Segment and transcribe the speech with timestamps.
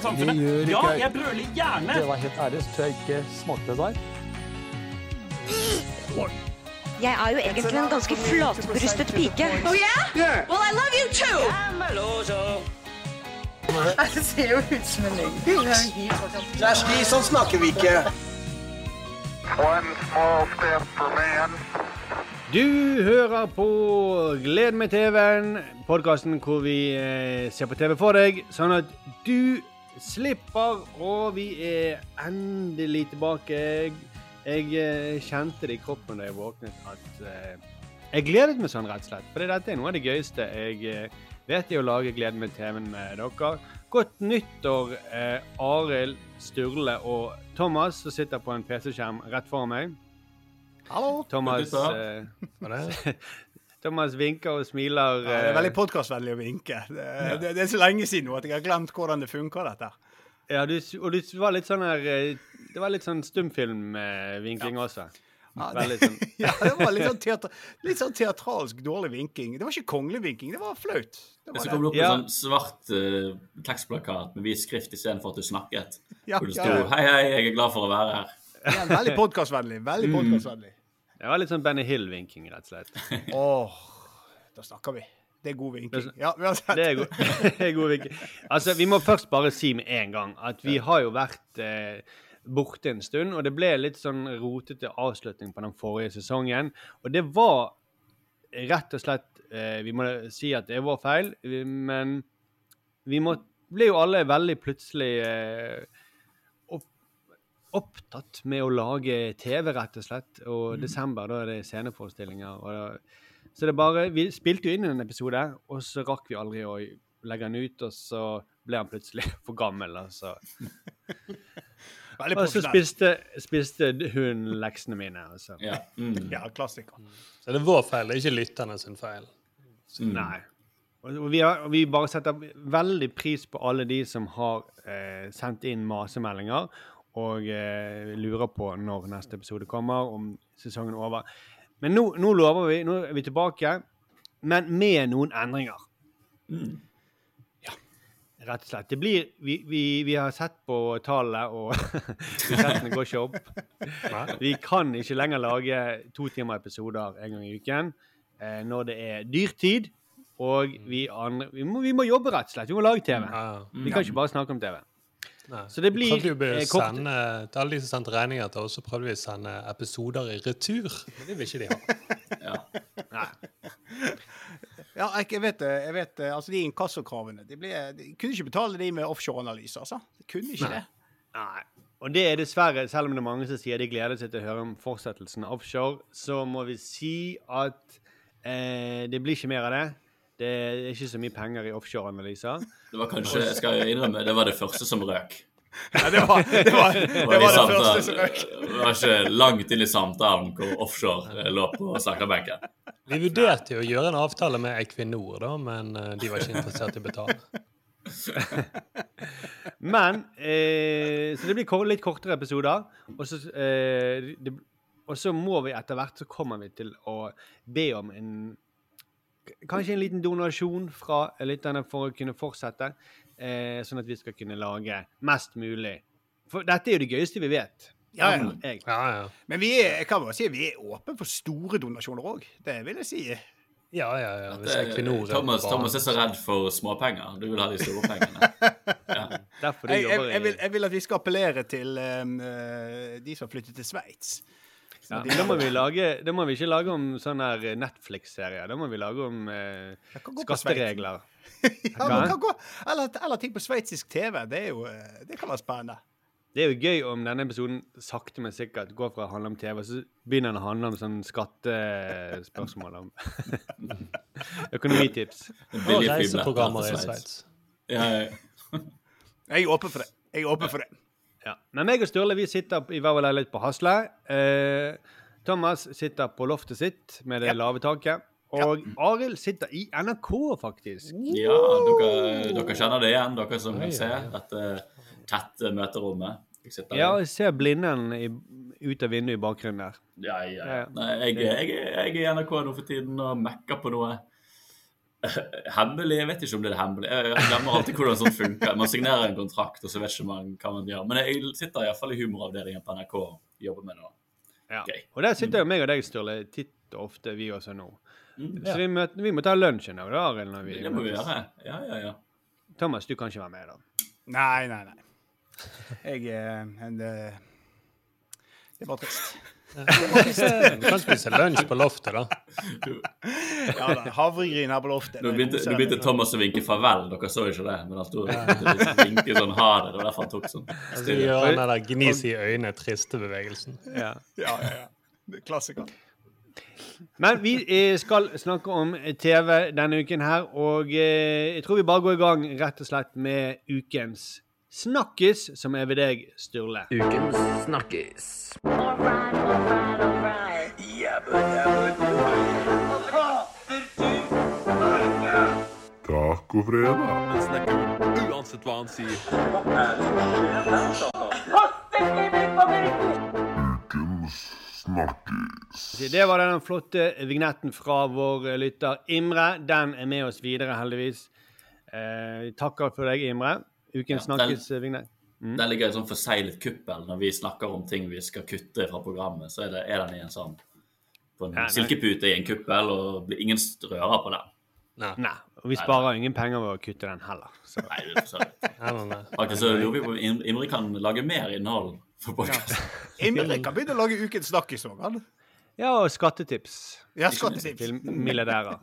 [0.00, 0.68] i samfunnet.
[0.68, 1.98] Ja, jeg brøler gjerne.
[2.00, 3.92] Det var helt ærlig, så tror jeg ikke smakte det der.
[7.02, 9.46] Jeg er jo egentlig en ganske flatbrystet pike.
[9.66, 10.48] Oh yeah?
[10.50, 11.40] Well, I love you too.
[14.14, 15.34] Det ser jo ut som en løgn.
[16.58, 17.94] Kjersti, sånn snakker vi ikke.
[19.62, 21.54] One small step for man.
[22.50, 23.66] Du hører på
[24.42, 28.90] Gled med TV-en, podkasten hvor vi eh, ser på TV for deg, sånn at
[29.26, 29.62] du
[29.98, 30.84] slipper.
[31.00, 33.58] Og vi er endelig tilbake.
[33.58, 33.92] Jeg
[34.40, 37.66] jeg kjente det i kroppen da jeg våknet at eh,
[38.10, 39.26] Jeg gledet meg sånn, rett og slett.
[39.34, 41.18] For dette er noe av det gøyeste jeg eh,
[41.50, 43.52] vet, i å lage glede med TV-en med dere.
[43.92, 49.94] Godt nyttår, eh, Arild, Sturle og Thomas, som sitter på en PC-skjerm rett foran meg.
[50.90, 51.22] Hallo.
[51.30, 52.24] Thomas, eh,
[53.80, 55.22] Thomas vinker og smiler.
[55.22, 56.82] Ja, det er eh, veldig podkastvennlig å vinke.
[56.92, 57.06] Det,
[57.40, 59.88] det, det er så lenge siden nå at jeg har glemt hvordan det funker, dette.
[60.50, 62.32] Ja, du, og du var litt sånn her eh,
[62.74, 65.06] Det var litt sånn stumfilmvinking også.
[65.58, 67.54] Ja, det, sånn ja, det var litt sånn, teater,
[67.86, 69.56] litt sånn teatralsk dårlig vinking.
[69.58, 71.16] Det var ikke kongelig vinking, det var flaut.
[71.16, 72.10] Det Så var kom det opp Ja.
[72.14, 73.32] en sånn svart uh,
[73.66, 75.98] tekstplakat med vis skrift istedenfor at du snakket.
[76.28, 76.84] Ja, Hvor det sto ja.
[76.92, 78.36] 'Hei, hei, jeg er glad for å være her'.
[78.60, 79.80] Ja, veldig podkastvennlig.
[79.86, 80.74] Veldig podkastvennlig.
[81.20, 82.92] Det var litt sånn Benny Hill-vinking, rett og slett.
[83.36, 83.74] Åh,
[84.56, 85.02] da snakker vi.
[85.40, 86.08] Det er god vinking.
[86.20, 86.72] Ja, uansett.
[86.76, 87.20] Det er god,
[87.58, 88.16] det er god vinking.
[88.52, 92.00] Altså, vi må først bare si med en gang at vi har jo vært eh,
[92.44, 96.72] borte en stund, og det ble litt sånn rotete avslutning på den forrige sesongen.
[97.04, 97.74] Og det var
[98.72, 101.32] rett og slett eh, Vi må si at det vår feil,
[101.68, 102.20] men
[103.08, 103.36] vi må,
[103.72, 105.99] ble jo alle veldig plutselig eh,
[107.76, 110.42] opptatt med å lage TV, rett og slett.
[110.46, 112.64] Og desember, da er det sceneforestillinger.
[112.64, 113.20] Og da,
[113.56, 116.76] så det bare Vi spilte jo inn en episode, og så rakk vi aldri å
[117.28, 118.22] legge den ut, og så
[118.66, 119.96] ble han plutselig for gammel.
[120.04, 120.36] Altså.
[122.20, 125.22] Og så spiste, spiste hun leksene mine.
[125.32, 125.54] Altså.
[125.64, 125.78] Ja.
[125.96, 126.28] Mm.
[126.28, 127.00] Ja, klassiker.
[127.40, 129.24] Så det er vår feil, det er ikke lytterne sin feil.
[130.02, 130.10] Mm.
[130.18, 130.40] Nei.
[131.08, 132.36] Og vi, har, vi bare setter
[132.76, 136.68] veldig pris på alle de som har eh, sendt inn masemeldinger
[137.18, 141.32] og eh, lurer på når neste episode kommer, om sesongen er over.
[141.80, 143.78] Men nå, nå lover vi, nå er vi tilbake,
[144.46, 145.88] men med noen endringer.
[146.50, 146.78] Mm.
[148.40, 148.88] Rett og slett.
[148.88, 151.74] Det blir, vi, vi, vi har sett på tallene, og
[152.48, 153.34] budsjettene går ikke opp.
[154.40, 155.80] Vi kan ikke lenger lage
[156.16, 157.90] to timer episoder en gang i uken
[158.40, 159.90] eh, når det er dyrtid.
[160.40, 162.70] Og vi, andre, vi, må, vi må jobbe, rett og slett.
[162.72, 163.26] Vi må lage TV.
[163.28, 163.42] Ja.
[163.76, 164.78] Vi kan ikke bare snakke om TV.
[165.50, 165.64] Nei.
[165.72, 167.14] Så det blir, prøvde jo å eh, kort- sende,
[167.50, 170.36] Til alle de som sendte regninger til oss, så prøvde vi å sende episoder i
[170.44, 170.86] retur.
[171.18, 171.80] Men det vil ikke de ha.
[172.40, 172.54] Ja.
[173.10, 173.26] Nei.
[174.96, 175.70] Ja, jeg, vet det.
[175.86, 176.28] Jeg vet, det.
[176.34, 179.98] altså De inkassokravene de, ble, de kunne ikke betale de med offshoreanalyse, altså.
[180.20, 180.82] De kunne ikke det.
[181.36, 181.62] Nei.
[182.00, 184.40] Og det er dessverre, selv om det er mange som sier de gleder seg til
[184.40, 187.12] å høre om fortsettelsen av offshore, så må vi si
[187.44, 187.98] at
[188.46, 189.82] eh, det blir ikke mer av det.
[190.40, 192.64] Det er ikke så mye penger i offshoreanalyser.
[192.90, 195.36] Det var kanskje, jeg skal innrømme, det var det første som røk.
[195.94, 198.40] Ja, det var det, var, det, var det samtalen- første som røk.
[198.66, 202.66] Det var ikke langt inn i samtalen hvor offshore eh, lå på snakkerbenken.
[203.10, 206.56] Vi vurderte jo å gjøre en avtale med Equinor, da, men eh, de var ikke
[206.58, 207.38] interessert i å betale.
[209.78, 212.82] Men eh, Så det blir litt kortere episoder.
[213.16, 214.54] Og så, eh, det,
[215.10, 217.30] og så må vi etter hvert så kommer vi til å
[217.64, 218.32] be om en
[219.68, 222.92] Kanskje en liten donasjon fra lytterne for å kunne fortsette.
[223.40, 225.96] Eh, sånn at vi skal kunne lage mest mulig.
[226.50, 227.90] For dette er jo det gøyeste vi vet.
[228.18, 228.50] Ja, ja.
[228.84, 229.28] Ja, ja.
[229.48, 232.44] Men vi er, jeg kan bare si, vi er åpne for store donasjoner òg.
[232.66, 233.22] Det vil jeg si.
[233.92, 234.50] Ja, ja, ja.
[234.58, 237.38] Hvis Det- Equinor Thomas, Thomas er så redd for småpenger.
[237.40, 238.50] Du vil ha de store pengene.
[239.10, 239.24] Ja.
[239.60, 243.16] Derfor du Jeg, jeg, jeg, vil, jeg vil at vi skal appellere til um, eh,
[243.24, 244.36] de som har flyttet til Sveits.
[245.10, 248.70] Ja, da, må vi lage, da må vi ikke lage om sånn her Netflix-serier.
[248.70, 250.14] Da må vi lage om eh,
[250.46, 251.20] skatteregler.
[251.60, 252.50] Ja, man kan gå,
[252.88, 254.38] eller, eller ting på sveitsisk TV.
[254.48, 255.98] Det, er jo, eh, det kan være spennende.
[256.56, 259.58] Det er jo gøy om denne episoden sakte, men sikkert går fra å handle om
[259.60, 262.96] TV, og så begynner den å handle om sånn skattespørsmål.
[263.02, 263.12] om
[264.78, 265.44] Økonomitips.
[265.84, 267.36] Og reiseprogrammer i Sveits.
[267.92, 268.80] Ja, ja.
[269.50, 270.10] Jeg er åpen for det.
[270.32, 270.88] Jeg er åpen for det.
[271.46, 271.54] Ja.
[271.72, 273.94] Men meg og Sturle vi sitter i hver vår leilighet på Hasle.
[274.28, 274.96] Eh,
[275.48, 277.54] Thomas sitter på loftet sitt med det Ja.
[277.56, 278.22] lave taket.
[278.52, 281.14] Og Arild sitter i NRK, faktisk.
[281.38, 281.54] ja
[281.86, 284.62] dere, dere kjenner det igjen, dere som kan se dette
[285.30, 286.40] tette møterommet.
[286.64, 288.26] Jeg Ja, jeg ser blinden i,
[288.90, 289.94] ut av vinduet i bakgrunnen der.
[290.20, 290.76] Ja, ja, Ja.
[290.80, 290.86] ja.
[290.92, 294.18] Nei, jeg, jeg, jeg er i NRK nå for tiden og mekker på noe
[295.76, 296.16] Hemmelig?
[296.16, 297.10] Jeg vet ikke om det er hemmelig.
[297.10, 298.78] Jeg glemmer alltid hvordan sånt funker.
[298.80, 301.04] Man signerer en kontrakt, og så vet ikke man hva man gjør.
[301.10, 304.12] Men jeg sitter iallfall i humoravdelingen på NRK og jobber med det.
[304.70, 304.84] Ja.
[304.86, 305.02] Gøy.
[305.18, 307.90] Og der sitter jo meg og deg, Sturle, titt og ofte, vi også nå.
[308.40, 308.56] Mm.
[308.64, 310.56] Så vi, møter, vi må ta lunsjen dag, da, Arild.
[310.70, 311.38] Det må vi gjøre.
[311.66, 312.16] Ja, ja, ja.
[312.80, 314.06] Thomas, du kan ikke være med, da.
[314.30, 314.96] Nei, nei, nei.
[316.06, 317.40] Jeg er eh,
[318.78, 319.10] Det er bare
[319.74, 322.24] Du kan spise lunsj på loftet, da.
[323.78, 325.22] Ja da, Havregryn her på loftet.
[325.22, 326.00] Nå begynte, nå begynte.
[326.02, 327.06] Thomas å vinke farvel.
[327.12, 328.30] Dere så ikke det, men han sto og
[329.04, 329.92] vinket sånn ha det.
[329.92, 333.78] Det var derfor han tok sånn Altså, ja, den der gnis i øynene, triste bevegelsen.
[333.94, 334.14] Ja.
[334.40, 334.86] Ja, ja, ja.
[335.30, 335.86] Er Klassiker.
[337.22, 341.86] Men vi eh, skal snakke om TV denne uken her, og eh, jeg tror vi
[341.86, 344.40] bare går i gang rett og slett med ukens
[344.72, 346.84] Snakkis, som er ved deg, Sturle.
[346.94, 348.26] Ukens snakkis.
[356.06, 357.02] Tacofredag.
[357.02, 357.74] Han snakker
[358.30, 359.18] uansett hva han sier.
[363.74, 364.38] Ukens
[364.84, 365.82] snakkis.
[366.14, 369.56] Det var den flotte vignetten fra vår lytter Imre.
[369.66, 371.26] Den er med oss videre, heldigvis.
[371.90, 373.58] Eh, takker for deg, Imre.
[373.94, 375.08] Ukens Ja, den- Snakkis-vignett.
[375.40, 379.00] Der ligger en sånn forseglet kuppel når vi snakker om ting vi skal kutte fra
[379.00, 379.48] programmet.
[379.50, 380.56] Så er, det, er den i en sånn
[381.38, 383.56] på en Ja, silkepute i en kuppel, og blir ingen
[383.88, 384.50] rører på den.
[385.00, 385.32] Nei.
[385.64, 387.48] Og vi sparer ingen penger ved å kutte den heller.
[387.64, 387.80] Så.
[387.88, 388.44] Nei, det er for.
[388.68, 389.22] Nei, nei, nei.
[389.38, 392.76] Faktisk så lurer vi på om Imre kan lage mer innhold for podkast.
[393.30, 395.20] Imre kan begynne å lage ukens snakkis òg, han.
[395.80, 397.80] Ja, og skattetips Ja, skattetips.
[397.80, 398.76] til milliardærer.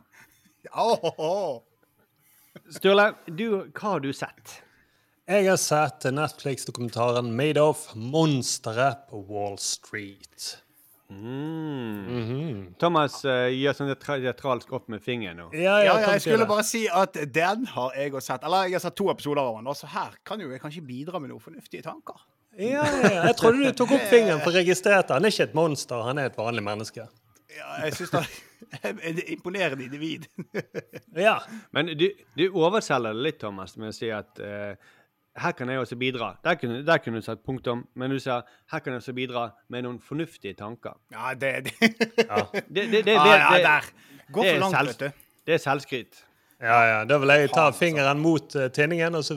[0.74, 1.62] oh, oh, åh.
[2.74, 4.58] Sturle, du, hva har du sett?
[5.28, 10.46] Jeg har sett Netflix-dokumentaren 'Made of monsteret på Wall Street.
[11.10, 12.74] Mm.
[12.80, 15.46] Thomas uh, gjør sånn teatra- teatralsk opp med fingeren nå.
[15.56, 18.44] Ja, Ja, ja, jeg skulle bare si at den har jeg også sett.
[18.48, 21.20] Eller jeg har sett to episoder av den, så her kan jo jeg kanskje bidra
[21.20, 22.20] med noen fornuftige tanker.
[22.58, 23.24] Ja, ja.
[23.28, 26.18] Jeg trodde du tok opp fingeren for å registrere Han er ikke et monster, han
[26.18, 27.04] er et vanlig menneske.
[27.56, 28.24] Ja, jeg syns det
[28.82, 30.28] er et imponerende individ.
[31.18, 31.38] Ja.
[31.72, 34.76] Men du, du overselger det litt, Thomas, med å si at eh,
[35.38, 36.36] her kan jeg også bidra.
[36.44, 38.40] Der kunne, der kunne du satt punktum, men du sa
[38.72, 40.96] her kan jeg også bidra med noen fornuftige tanker.
[41.12, 41.72] Ja, det, det.
[42.28, 43.90] Ja, Det, det, det, Ah, det, ja, det, der.
[44.32, 45.24] Gå er for langt, vet du.
[45.46, 46.24] det er selvskryt.
[46.60, 46.80] ja.
[46.90, 47.04] ja.
[47.04, 47.78] Da vil jeg ta altså.
[47.78, 49.34] fingeren mot eh, tinningen, og så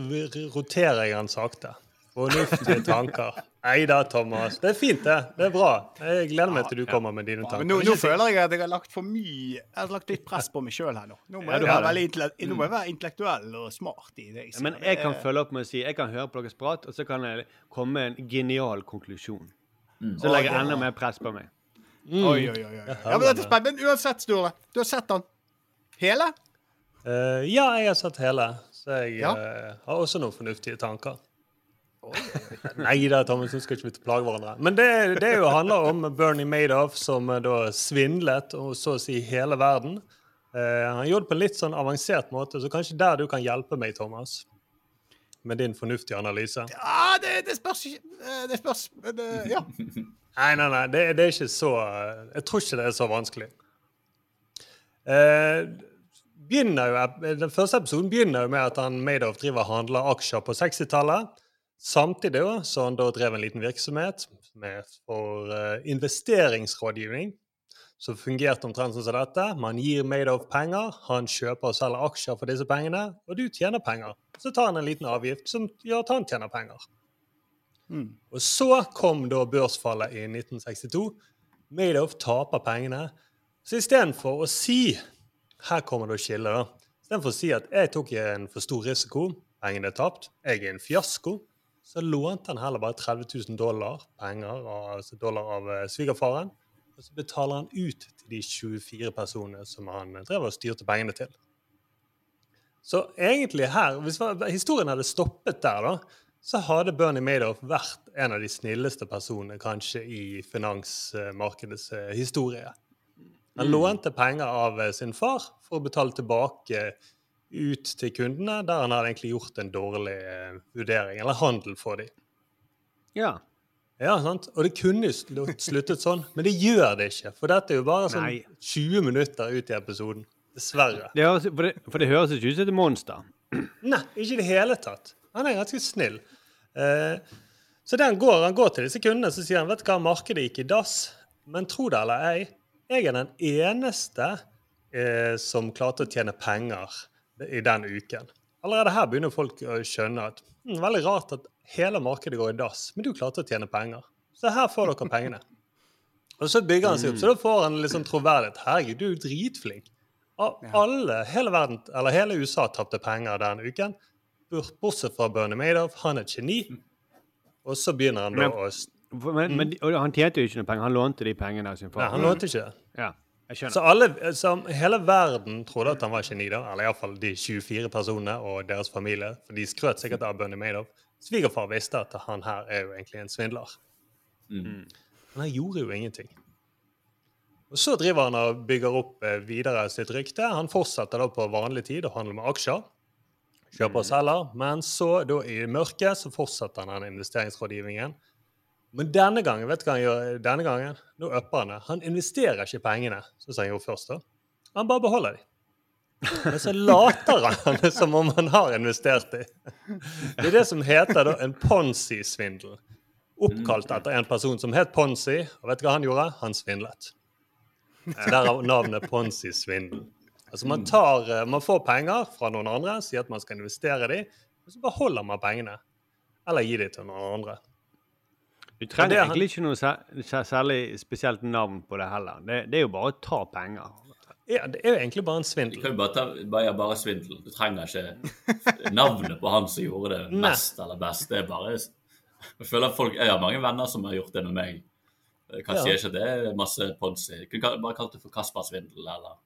[0.55, 1.75] roterer jeg den sakte.
[2.13, 3.37] Fornuftige tanker.
[3.63, 4.55] Nei da, Thomas.
[4.57, 5.15] Det er fint, det.
[5.37, 5.67] Det er bra.
[6.01, 7.61] Jeg gleder meg til du kommer med dine Ja, tanker.
[7.61, 10.23] men nå, nå føler jeg at jeg har lagt for mye Jeg har lagt litt
[10.25, 11.17] press på meg sjøl her nå.
[11.29, 14.47] Nå må, Ja, jeg være veldig nå må jeg være intellektuell og smart i det.
[14.47, 14.63] jeg sier.
[14.65, 16.93] Men jeg kan følge opp med å si jeg kan høre på deres prat, og
[16.97, 19.45] så kan jeg komme med en genial konklusjon.
[20.01, 20.17] Mm.
[20.17, 21.45] Så legger jeg enda mer press på meg.
[22.09, 22.65] Oi, oi, oi.
[22.65, 22.85] oi.
[23.05, 23.77] Ja, men dette er spennende.
[23.77, 25.21] Men uansett, Sture, du har sett den
[26.01, 26.31] hele?
[27.05, 29.35] Uh, ja, jeg har sett hele, så jeg Ja.
[29.37, 31.19] eh, har også noen fornuftige tanker.
[32.81, 34.55] Nei da, Thomas, nå skal ikke vi plage hverandre.
[34.63, 34.87] Men det,
[35.21, 39.99] det jo handler om Bernie Madoff, som da svindlet og så å si hele verden.
[40.55, 43.43] Eh, han gjorde det på en litt sånn avansert måte, så kanskje der du kan
[43.43, 44.41] hjelpe meg, Thomas.
[45.47, 46.65] Med din fornuftige analyse.
[46.69, 49.63] Ja, det, det spørs eh, Det spørs men, eh, Ja.
[50.31, 51.69] Nei, nei, nei, det, det er ikke så
[52.31, 53.47] Jeg tror ikke det er så vanskelig.
[55.11, 55.65] Eh,
[56.51, 56.61] jo,
[57.41, 61.40] den første episoden begynner jo med at han Madoff driver og handler aksjer på 60-tallet.
[61.81, 67.33] Samtidig så han da drev en liten virksomhet med, for uh, investeringsrådgivning.
[68.01, 69.43] Som fungerte omtrent sånn som dette.
[69.61, 73.81] Man gir Madoff penger, han kjøper og selger aksjer for disse pengene, og du tjener
[73.85, 74.15] penger.
[74.41, 76.87] Så tar han en liten avgift som gjør at han tjener penger.
[78.33, 81.03] Og så kom da børsfallet i 1962.
[81.77, 83.03] Madoff taper pengene.
[83.61, 84.97] Så istedenfor å si
[85.61, 86.63] Her kommer det å skille, da.
[87.05, 89.27] Istedenfor å si at jeg tok en for stor risiko,
[89.61, 91.35] pengene er tapt, jeg er en fiasko,
[91.83, 96.51] så lånte han heller bare 30 000 dollar, penger, altså dollar av eh, svigerfaren.
[96.97, 101.15] Og så betaler han ut til de 24 personene som han drev og styrte pengene
[101.17, 101.31] til.
[102.81, 104.19] Så egentlig her, hvis
[104.49, 109.59] historien hadde stoppet der, da, så hadde Bernie Madoff vært en av de snilleste personene
[109.61, 112.71] kanskje i finansmarkedets eh, historie.
[113.59, 116.87] Han lånte penger av eh, sin far for å betale tilbake
[117.51, 122.01] ut til kundene, der han hadde egentlig gjort en dårlig eh, vurdering, eller handel for
[122.01, 122.11] dem.
[123.17, 123.37] Ja.
[124.01, 124.47] Ja, sant?
[124.55, 127.35] Og det kunne jo sluttet sånn, men det gjør det ikke.
[127.37, 128.39] For dette er jo bare sånn Nei.
[128.71, 130.25] 20 minutter ut i episoden.
[130.57, 131.11] Dessverre.
[131.15, 133.27] Det høres, for, det, for det høres ikke ut som et monster.
[133.85, 135.13] Nei, ikke i det hele tatt.
[135.37, 136.17] Han er ganske snill.
[136.75, 137.37] Eh,
[137.87, 140.47] så den går, han går til disse kundene så sier han, vet du hva, markedet
[140.47, 140.95] gikk i dass.
[141.51, 142.49] Men tro det eller ei,
[142.91, 144.27] jeg er den eneste
[144.91, 146.97] eh, som klarte å tjene penger
[147.49, 148.27] i den uken.
[148.63, 152.57] Allerede her begynner folk å skjønne at hm, veldig rart at hele markedet går i
[152.59, 154.03] dass, men du klarte å tjene penger.
[154.37, 155.39] Så her får dere pengene.
[156.41, 158.61] Og så bygger han seg opp, så da får han litt sånn troverdighet.
[158.65, 159.89] Herregud, du er jo dritflink.
[160.73, 163.93] Alle, hele verden, eller hele USA tapte penger den uken,
[164.49, 165.99] bort- bortsett fra Bernie Madoff.
[166.01, 166.63] Han er et geni.
[167.65, 168.69] Og så begynner han da å
[169.35, 170.83] Men, men, og han tjente jo ikke noe penger.
[170.87, 172.73] Han lånte de pengene av sin Nei, han lånte ikke det.
[172.97, 173.11] Ja.
[173.57, 176.61] Så alle, så hele verden trodde at han var geni, da.
[176.71, 179.33] Eller iallfall de 24 personene og deres familie.
[179.47, 180.91] For de skrøt sikkert av Bernie Madoff.
[181.21, 183.75] Svigerfar visste at han her er jo egentlig en svindler.
[184.49, 184.87] Mm.
[185.33, 186.31] Men han gjorde jo ingenting.
[187.71, 190.43] Og så driver han og bygger opp eh, videre sitt rykte.
[190.43, 192.81] Han fortsetter da på vanlig tid å handle med aksjer.
[193.77, 194.49] Kjøper og selger.
[194.59, 198.17] Men så, da i mørket, så fortsetter han den investeringsrådgivningen.
[198.91, 200.99] Men denne gangen, vet du hva han gjør denne gangen?
[201.21, 201.79] Nå upper han det.
[201.87, 204.11] Han investerer ikke pengene, som han gjorde først.
[204.11, 204.19] da.
[204.75, 205.47] Han bare beholder dem.
[206.43, 209.43] Men så later han som om han har investert dem.
[210.37, 212.75] Det er det som heter da en Ponzi-svindel.
[213.41, 215.39] Oppkalt etter en person som het Ponzi.
[215.63, 216.27] Og vet du hva han gjorde?
[216.43, 217.13] Han svindlet.
[218.05, 220.03] Så Derav navnet Ponzi-svindel.
[220.51, 224.09] Altså man, tar, eh, man får penger fra noen andre, sier at man skal investere
[224.11, 224.25] dem,
[224.67, 225.77] og så beholder man pengene.
[226.43, 227.55] Eller gir dem til noen andre.
[228.81, 232.39] Du trenger er han- egentlig ikke noe sær- sær- særlig spesielt navn på det heller.
[232.47, 233.91] Det, det er jo bare å ta penger.
[234.49, 235.81] Ja, det er jo egentlig bare en Du svindel.
[235.83, 237.37] kan jo bare, ta, bare, bare svindel.
[237.45, 240.41] Du trenger ikke navnet på han som gjorde det Nei.
[240.49, 241.29] mest eller best.
[241.29, 244.53] Det er bare Jeg føler folk, jeg har mange venner som har gjort det med
[244.57, 244.81] meg.
[245.53, 245.93] Jeg kan Ja.
[245.93, 247.45] ikke det er masse Ponzi.
[247.51, 249.37] Kunne bare kalt det for Kasper-svindel eller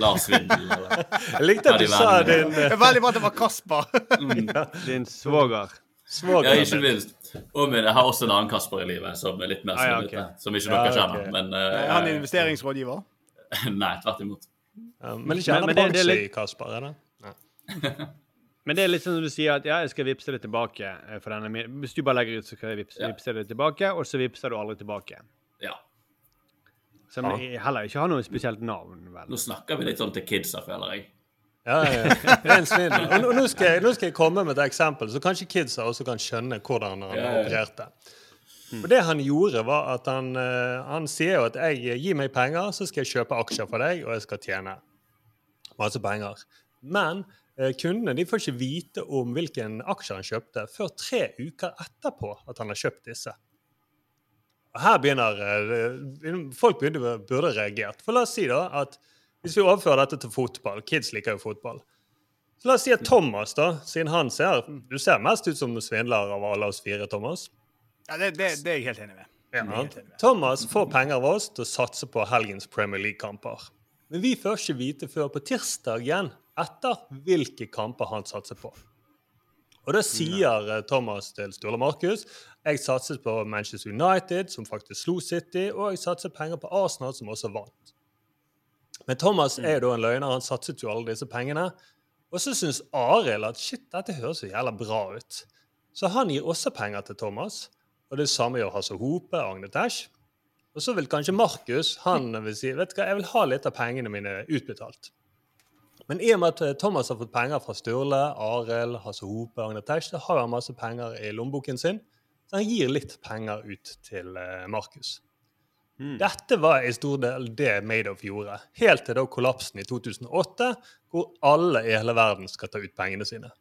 [0.00, 0.64] Lars-svindel.
[0.72, 1.04] Eller.
[1.38, 3.84] Jeg likte at du sa din Det veldig bra at det var Kasper.
[4.86, 5.68] Din svoger.
[6.08, 6.44] svoger.
[6.48, 7.14] Ja, ikke minst.
[7.54, 9.86] Og men jeg har også en annen Kasper i livet som er litt mer Ah,
[9.88, 10.24] ja, okay.
[10.38, 11.20] Som ikke Ja, dere kjenner.
[11.20, 11.30] Okay.
[11.32, 13.04] Men Han er investeringsrådgiver.
[13.82, 14.46] Nei, tvert imot.
[15.02, 16.94] Ja, men Men- men det- det er litt- Kasper, er det?
[18.64, 20.86] Men det er litt sånn som du sier at ja, jeg skal vippse det tilbake.
[20.86, 23.08] eh, For denne, min- hvis du bare legger ut, så skal jeg vippse, Ja.
[23.10, 25.18] vippse det tilbake, og så vippser du aldri tilbake.
[25.60, 25.74] Ja.
[27.10, 29.26] Som heller ikke har noe spesielt navn, vel.
[29.28, 31.06] Nå snakker vi litt sånn til kidsa, føler jeg.
[31.66, 32.56] Ja, ja, ja.
[32.66, 33.04] Svindel.
[33.22, 36.06] Og nå- skal, jeg, nå skal jeg komme med et eksempel, så kanskje kidsa også
[36.08, 37.86] kan skjønne hvordan han opererte.
[38.72, 42.32] For det han gjorde, var at han, eh, han sier jo at jeg gir meg
[42.34, 44.74] penger, så skal jeg kjøpe aksjer for deg, og jeg skal tjene
[45.78, 46.40] masse penger.
[46.82, 47.20] Men
[47.60, 52.32] eh, kundene de får ikke vite om hvilken aksjer han kjøpte, før tre uker etterpå
[52.48, 53.36] at han har kjøpt disse.
[54.72, 58.00] Og her begynner eh, Folk burde, burde reagert.
[58.02, 58.96] For la oss si da at
[59.42, 61.80] hvis vi overfører dette til fotball Kids liker jo fotball.
[62.62, 65.74] Så la oss si at Thomas, da, siden han ser Du ser mest ut som
[65.82, 67.48] svindler av alle oss fire, Thomas.
[68.06, 69.28] Ja, det, det, det er jeg helt enig med.
[69.52, 69.64] Ja.
[69.66, 70.18] helt enig med.
[70.22, 73.66] Thomas får penger av oss til å satse på helgens Premier League-kamper.
[74.14, 76.30] Men vi får ikke vite før på tirsdag igjen
[76.60, 78.70] etter hvilke kamper han satser på.
[79.82, 82.26] Og da sier eh, Thomas til Sturle Markus
[82.62, 87.14] jeg satset på Manchester United, som faktisk slo City, og jeg satset penger på Arsenal,
[87.16, 87.94] som også vant.
[89.08, 90.30] Men Thomas er jo da en løgner.
[90.30, 91.70] Han satset jo alle disse pengene.
[92.32, 95.42] Og så syns Arild at shit, dette høres så jævla bra ut.
[95.92, 97.66] Så han gir også penger til Thomas.
[98.12, 100.08] Og det samme gjør Hasse Hope, Agne Tesh.
[100.72, 103.66] Og så vil kanskje Markus han vil si vet du hva, jeg vil ha litt
[103.68, 105.10] av pengene mine utbetalt.
[106.08, 109.60] Men i og med at eh, Thomas har fått penger fra Sturle, Arild, Hasse Hope,
[109.62, 112.00] Agne Tesh, så har han masse penger i lommeboken sin.
[112.48, 114.64] Så han gir litt penger ut til eh,
[116.02, 116.18] Markus.
[116.22, 120.70] Dette var i stor del det Madoff gjorde, helt til da kollapsen i 2008,
[121.12, 123.52] hvor alle i hele verden skal ta ut pengene sine.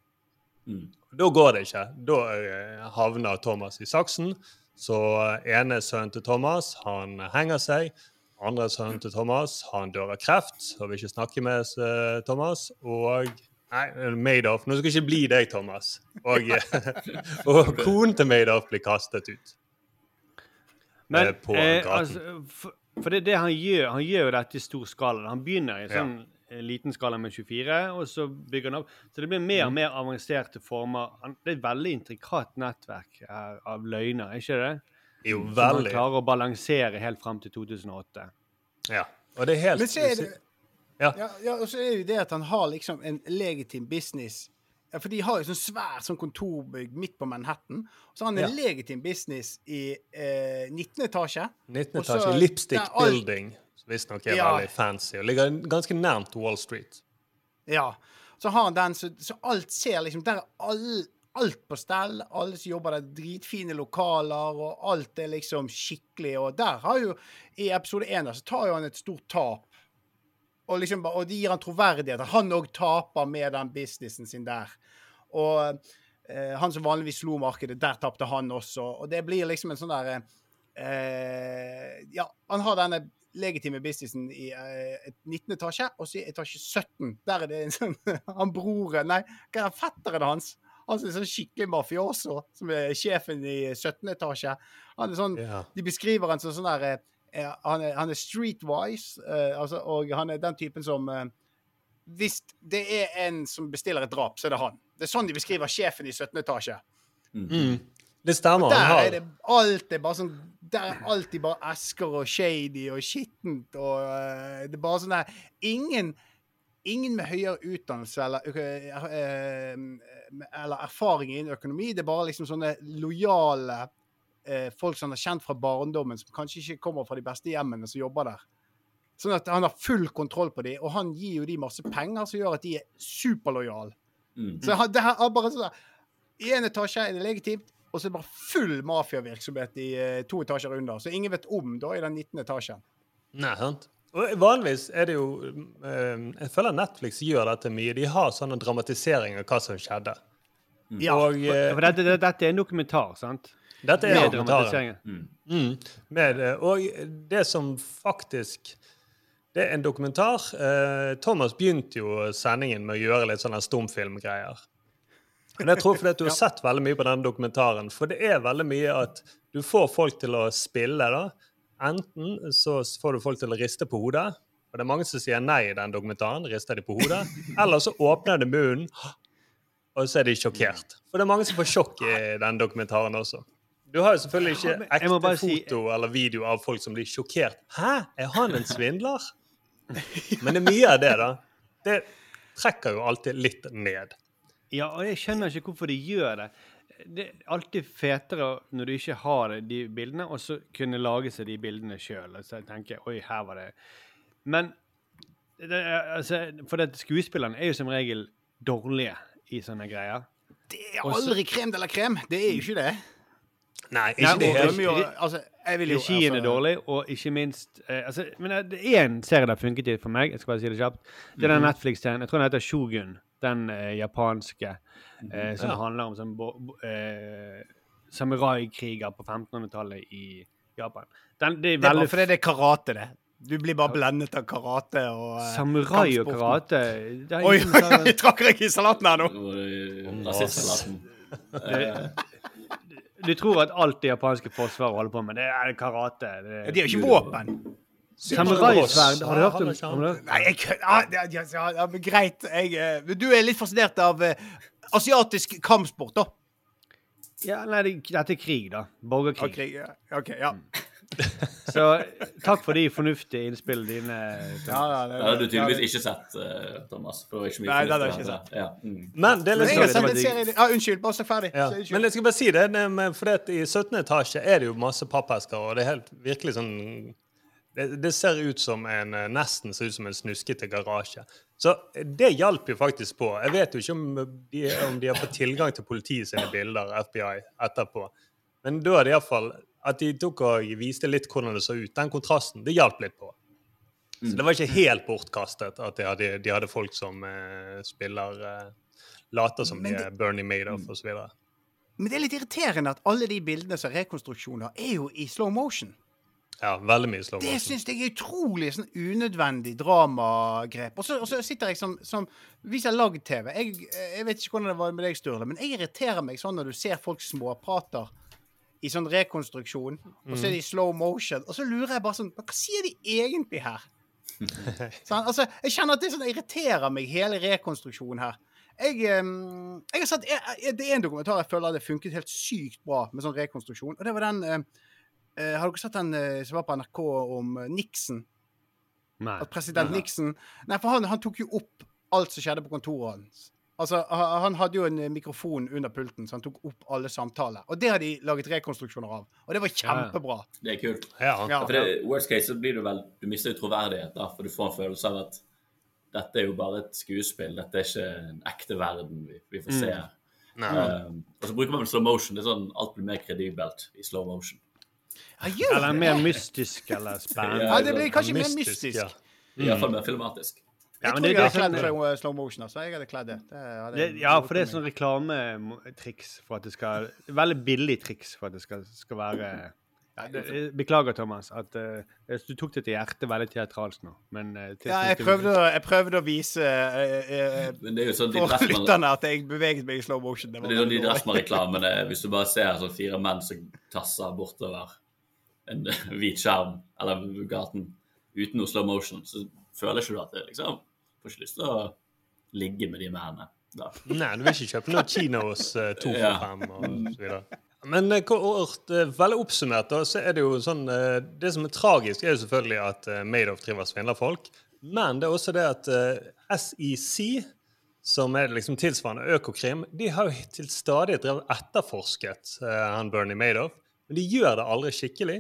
[0.65, 0.87] Mm.
[1.17, 1.85] Da går det ikke.
[2.07, 4.33] Da eh, havner Thomas i saksen.
[4.77, 7.91] Så eh, ene sønnen til Thomas han henger seg.
[8.41, 12.69] Andre sønnen til Thomas han dør av kreft og vil ikke snakke med eh, Thomas.
[12.81, 13.31] Og
[13.71, 13.85] Nei,
[14.19, 14.65] Madoff.
[14.67, 15.93] Nå skal ikke bli deg, Thomas.
[16.27, 16.49] Og,
[17.51, 19.53] og konen til Madoff blir kastet ut.
[21.11, 21.91] Men eh, på eh, gaten.
[21.97, 23.87] altså, for, for det er det han gjør.
[23.95, 25.25] Han gjør jo dette i stor skala.
[25.29, 26.61] Han begynner i sånn ja.
[26.67, 28.93] liten skala med 24, og så bygger han opp.
[29.11, 31.17] Så det blir mer og mer avanserte former.
[31.41, 34.73] Det er et veldig intrikat nettverk her av løgner, ikke det?
[35.23, 35.55] Jo, veldig.
[35.55, 38.29] Som han klarer å balansere helt fram til 2008.
[38.89, 39.05] Ja.
[39.37, 40.31] Og det er helt Men så er det
[41.01, 41.13] Ja.
[41.17, 44.50] ja, ja, og så er det jo det at han har liksom en legitim business.
[44.93, 47.85] Ja, for de har jo sånn svært sånn kontorbygg midt på Manhattan.
[47.87, 48.63] Og så har han en Ja.
[48.67, 51.05] legitim business i eh, 19.
[51.07, 51.49] etasje.
[51.69, 51.99] 19.
[51.99, 54.57] Og så- etasje, Lipstick alt- Building, som visstnok er Ja.
[54.57, 57.01] veldig fancy, og ligger ganske nærmt Wall Street.
[57.67, 57.93] Ja.
[58.39, 61.05] Så har han den, så, så alt ser liksom Der er all,
[61.35, 62.21] alt på stell.
[62.31, 66.37] Alle som jobber der, dritfine lokaler, og alt er liksom skikkelig.
[66.39, 67.15] Og der har jo,
[67.57, 69.65] i episode én, så tar jo han et stort tap.
[70.71, 72.23] Og, liksom, og de gir han troverdighet.
[72.33, 74.71] Han òg taper med den businessen sin der.
[75.37, 75.77] Og
[76.29, 78.85] eh, han som vanligvis slo markedet, der tapte han også.
[79.03, 83.03] Og det blir liksom en sånn der eh, Ja, han har denne
[83.39, 85.55] legitime businessen i eh, 19.
[85.55, 87.13] etasje, og så i etasje 17.
[87.27, 87.95] Der er det en sånn
[88.39, 89.21] Han broren Nei,
[89.53, 90.55] hva er fetteren hans?
[90.89, 94.11] Han som er sånn skikkelig mafioso, som er sjefen i 17.
[94.15, 94.57] etasje.
[94.97, 95.63] Han er sånn Ja.
[95.75, 96.99] De beskriver han som sånn der eh,
[97.33, 101.25] han, er, han er streetwise, eh, altså, og han er den typen som eh,
[102.17, 104.79] Hvis det er en som bestiller et drap, så er det han.
[104.97, 106.41] Det er sånn de beskriver sjefen i 17.
[106.41, 106.75] etasje.
[107.33, 107.77] Mm.
[108.21, 108.69] Det stemmer.
[108.69, 110.33] Der er det alt er bare sånn
[110.71, 115.15] Der er alltid bare esker og shady og skittent og uh, Det er bare sånn
[115.15, 115.31] der
[115.71, 116.11] Ingen
[116.91, 121.91] Ingen med høyere utdannelse eller, uh, uh, eller erfaring innen økonomi.
[121.93, 122.71] Det er bare liksom sånne
[123.01, 123.91] lojale eh,
[124.77, 127.85] folk som han har kjent fra barndommen, som kanskje ikke kommer fra de beste hjemmene,
[127.87, 128.45] som jobber der.
[129.21, 132.25] Sånn at han har full kontroll på dem, og han gir jo de masse penger
[132.25, 133.93] som gjør at de er superlojale.
[134.39, 134.55] Mm.
[134.65, 135.79] Så han, det her er bare sånn
[136.41, 140.21] I én etasje er det legitimt, og så er det bare full mafiavirksomhet i eh,
[140.31, 141.01] to etasjer under.
[141.03, 142.41] Så ingen vet om da i den 19.
[142.41, 142.81] etasjen.
[143.43, 143.89] Nei, sant.
[144.11, 147.93] Og vanligvis er det jo eh, Jeg føler Netflix gjør dette mye.
[147.95, 150.15] De har sånne dramatiseringer av hva som skjedde.
[150.99, 151.15] Ja.
[151.15, 153.53] Og eh, For dette, dette er en dokumentar, sant?
[153.87, 154.95] Dette er dokumentaren.
[155.05, 155.21] Mm.
[155.51, 155.71] Mm,
[156.13, 156.85] med, og
[157.29, 158.75] det som faktisk
[159.51, 160.39] Det er en dokumentar.
[160.55, 164.61] Eh, Thomas begynte jo sendingen med å gjøre litt sånne stumfilmgreier.
[165.59, 167.89] Men jeg tror fordi at du har sett veldig mye på denne dokumentaren.
[167.91, 169.19] For det er veldig mye at
[169.51, 171.09] du får folk til å spille.
[171.11, 171.25] da.
[171.83, 174.29] Enten så får du folk til å riste på hodet,
[174.71, 176.47] og det er mange som sier nei i den dokumentaren.
[176.47, 177.25] rister de på hodet,
[177.61, 178.87] Eller så åpner de munnen,
[179.97, 180.95] og så er de sjokkert.
[181.09, 183.41] For det er mange som får sjokk i den dokumentaren også.
[183.91, 187.57] Du har jo selvfølgelig ikke ekte foto si- eller video av folk som blir sjokkert.
[187.75, 189.21] Hæ, er han en svindler?
[190.41, 191.29] Men det er mye av det, da.
[191.83, 191.97] Det
[192.55, 194.13] trekker jo alltid litt ned.
[194.71, 196.49] Ja, og jeg skjønner ikke hvorfor de gjør det.
[197.01, 201.49] Det er alltid fetere når du ikke har de bildene, og så kunne lage seg
[201.49, 202.37] de bildene sjøl.
[202.45, 203.69] Så jeg tenker oi, her var det
[204.45, 204.71] Men
[205.59, 206.39] det er, altså,
[206.69, 208.27] For det, skuespillerne er jo som regel
[208.65, 209.17] dårlige
[209.51, 210.23] i sånne greier.
[210.71, 212.15] Det er aldri krem de la krem.
[212.29, 212.93] Det er jo ikke det.
[213.91, 214.49] Nei, Nei, ikke det.
[214.55, 218.25] Det mye- altså, jeg vil jo, Regien er altså- dårlig, og ikke minst eh, altså,
[218.39, 220.31] Men eh, det er en serie der funket i for meg.
[220.31, 221.01] Jeg skal bare si det kjapt.
[221.37, 222.21] Det er den Netflix-serien.
[222.21, 223.17] Jeg tror den heter Shogun.
[223.41, 224.77] Den eh, japanske.
[225.33, 225.75] Eh, som Ja.
[225.75, 226.37] handler om sånn
[226.87, 227.63] eh,
[228.11, 230.45] samuraikriger på 1500-tallet i
[230.77, 231.03] Japan.
[231.39, 233.09] Den, det er Det er bare fordi det er karate, det.
[233.49, 236.81] Du blir bare blendet av karate og eh, Samurai og karate
[237.27, 239.29] det er Oi, oi, oi, trakk jeg i salaten her nå?
[240.21, 240.31] Nå
[243.25, 246.31] det Du tror at alt det japanske forsvaret holder på med, det er karate.
[246.43, 247.77] Det, De har ikke våpen.
[248.21, 251.07] Samuraisverd, har du hørt om om hørt- Nei, jeg kødder.
[251.13, 252.43] Ja, ja, ja, men greit.
[252.53, 254.35] Jeg, eh, du er litt fascinert av eh,
[254.93, 256.25] asiatisk kampsport, da.
[257.45, 258.83] Ja, nei, det, dette er krig, da.
[259.01, 259.49] Borgerkrig.
[259.49, 259.87] Okay, ja.
[260.17, 260.51] ok, ja.
[261.73, 261.85] Så
[262.43, 264.17] takk for de fornuftige innspillene dine.
[264.67, 267.23] ja, ja det, har hadde du tydeligvis ikke sett, eh, Thomas.
[267.29, 268.51] For ikke mye Nei, det hadde jeg ikke sett.
[268.55, 268.67] Ja.
[268.83, 268.99] Mm.
[269.25, 270.21] Men det er litt jeg har sånn digg.
[270.23, 271.01] serie Ja, unnskyld.
[271.03, 271.51] Bare snakk ferdig.
[271.55, 271.69] Ja.
[271.71, 271.95] Så.
[271.95, 272.67] Men jeg skal bare si det,
[273.19, 273.97] for det at i 17.
[274.01, 276.71] etasje er det jo masse pappesker, og det er helt virkelig sånn
[277.75, 281.23] det, det ser ut som en eh, nesten ser ut som en snuskete garasje.
[281.61, 281.75] Så
[282.17, 283.29] det hjalp jo faktisk på.
[283.45, 284.07] Jeg vet jo ikke om
[284.51, 288.09] de, om de har fått tilgang til politiet sine bilder, FBI, etterpå.
[288.65, 291.93] Men da er det iallfall at de tok og viste litt hvordan det så ut.
[291.95, 293.31] Den kontrasten, det hjalp litt på.
[294.21, 298.43] Så det var ikke helt bortkastet at de hadde, de hadde folk som eh, spiller
[298.45, 298.67] eh,
[299.31, 301.07] Later som det, de er Bernie Madoff osv.
[301.97, 305.25] Men det er litt irriterende at alle de bildene som er rekonstruksjoner, er jo i
[305.31, 305.93] slow motion.
[306.59, 307.55] Ja, veldig mye slow motion.
[307.55, 310.99] Det syns jeg er utrolig sånn unødvendig dramagrep.
[310.99, 312.27] Og så, sitter jeg som, som
[312.61, 313.49] Vi som har lagd TV.
[313.55, 316.59] Jeg, jeg vet ikke hvordan det var med deg, Sturle, men jeg irriterer meg sånn
[316.59, 318.11] når du ser folk småprater
[318.81, 322.17] i sånn rekonstruksjon, og så er de i slow motion, og så lurer jeg bare
[322.17, 323.83] sånn Hva sier de egentlig her?
[325.07, 328.39] sånn, altså, jeg kjenner at det sånn irriterer meg, hele rekonstruksjonen her.
[328.81, 332.31] Jeg, um, jeg har sett, jeg, Det er en dokumentar jeg føler det funket helt
[332.31, 333.97] sykt bra med sånn rekonstruksjon.
[333.97, 334.63] Og det var den uh,
[335.37, 337.01] Har dere sett den uh, som var på NRK
[337.37, 338.23] om eh, Nixon?
[339.21, 339.37] Nei.
[339.43, 340.31] At president Nixon
[340.69, 343.51] Nei, for han, han tok jo opp alt som skjedde på kontoret hans.
[343.79, 347.63] Altså, Han hadde jo en eh, mikrofon under pulten, så han tok opp alle samtaler.
[347.67, 349.23] Og det har de laget rekonstruksjoner av.
[349.47, 350.37] Og det var kjempebra.
[350.61, 351.07] Det er kult.
[351.19, 351.35] Ja.
[351.49, 351.61] Ja.
[351.63, 354.53] For det, worst case så blir du vel Du mister jo troverdighet, da, for du
[354.53, 355.39] får en følelse av at
[356.11, 357.55] dette er jo bare et skuespill.
[357.55, 359.93] Dette er ikke en ekte verden vi, vi får se.
[360.59, 360.65] Mm.
[360.67, 362.35] Um, og så bruker man slow motion.
[362.35, 364.59] Det er sånn Alt blir mer kredibelt i slow motion.
[365.41, 367.69] Eller mer mystisk eller spennende.
[367.71, 368.99] Ja, det blir kanskje mer Mystisk, mystisk.
[368.99, 369.65] ja.
[369.65, 370.61] Iallfall mer filmatisk.
[371.01, 372.63] Ja, Jeg men tror det- jeg det hadde kledd sånn- slow, slow motion.
[372.63, 372.79] altså.
[372.85, 373.39] Jeg hadde kledd det.
[373.49, 378.01] det, hadde Det, ja, for det er sånn reklametriks for at det skal Veldig billig
[378.03, 379.71] triks for at det skal, skal være
[380.17, 384.51] ja, det, Beklager, Thomas, at uh, du tok det til hjertet veldig teatralsk nå, men
[384.57, 388.67] uh, til Ja, jeg prøvde, jeg prøvde å vise uh, Men det jo sånn for
[388.67, 390.51] lytterne at jeg beveget meg i slow motion.
[390.51, 390.99] Det det er sånn de.
[391.07, 394.91] Dressmann-reklamene Hvis du bare ser sånn fire menn som tasser bortover
[395.71, 395.83] en
[396.19, 397.87] hvit skjerm eller gaten
[398.35, 400.79] uten noe slow motion, så føler ikke du at det liksom
[401.21, 401.75] Får ikke lyst til å
[402.57, 403.47] ligge med de mennene.
[403.77, 403.91] da.
[404.11, 406.31] Nei, du vil ikke kjøpe noe Kino uh, to for Ja.
[406.41, 407.43] fem og så videre.
[407.91, 411.63] Men eh, kort, eh, veldig oppsummert, da, så er det jo sånn eh, Det som
[411.65, 414.49] er tragisk, er jo selvfølgelig at Madoff driver og svindler folk.
[414.81, 416.19] Men det er også det at eh,
[416.57, 417.45] SEC,
[418.05, 423.37] som er liksom tilsvarende Økokrim, de har jo til stadighet drevet etterforsket eh, han Bernie
[423.39, 423.73] Madoff.
[424.09, 425.39] Men de gjør det aldri skikkelig.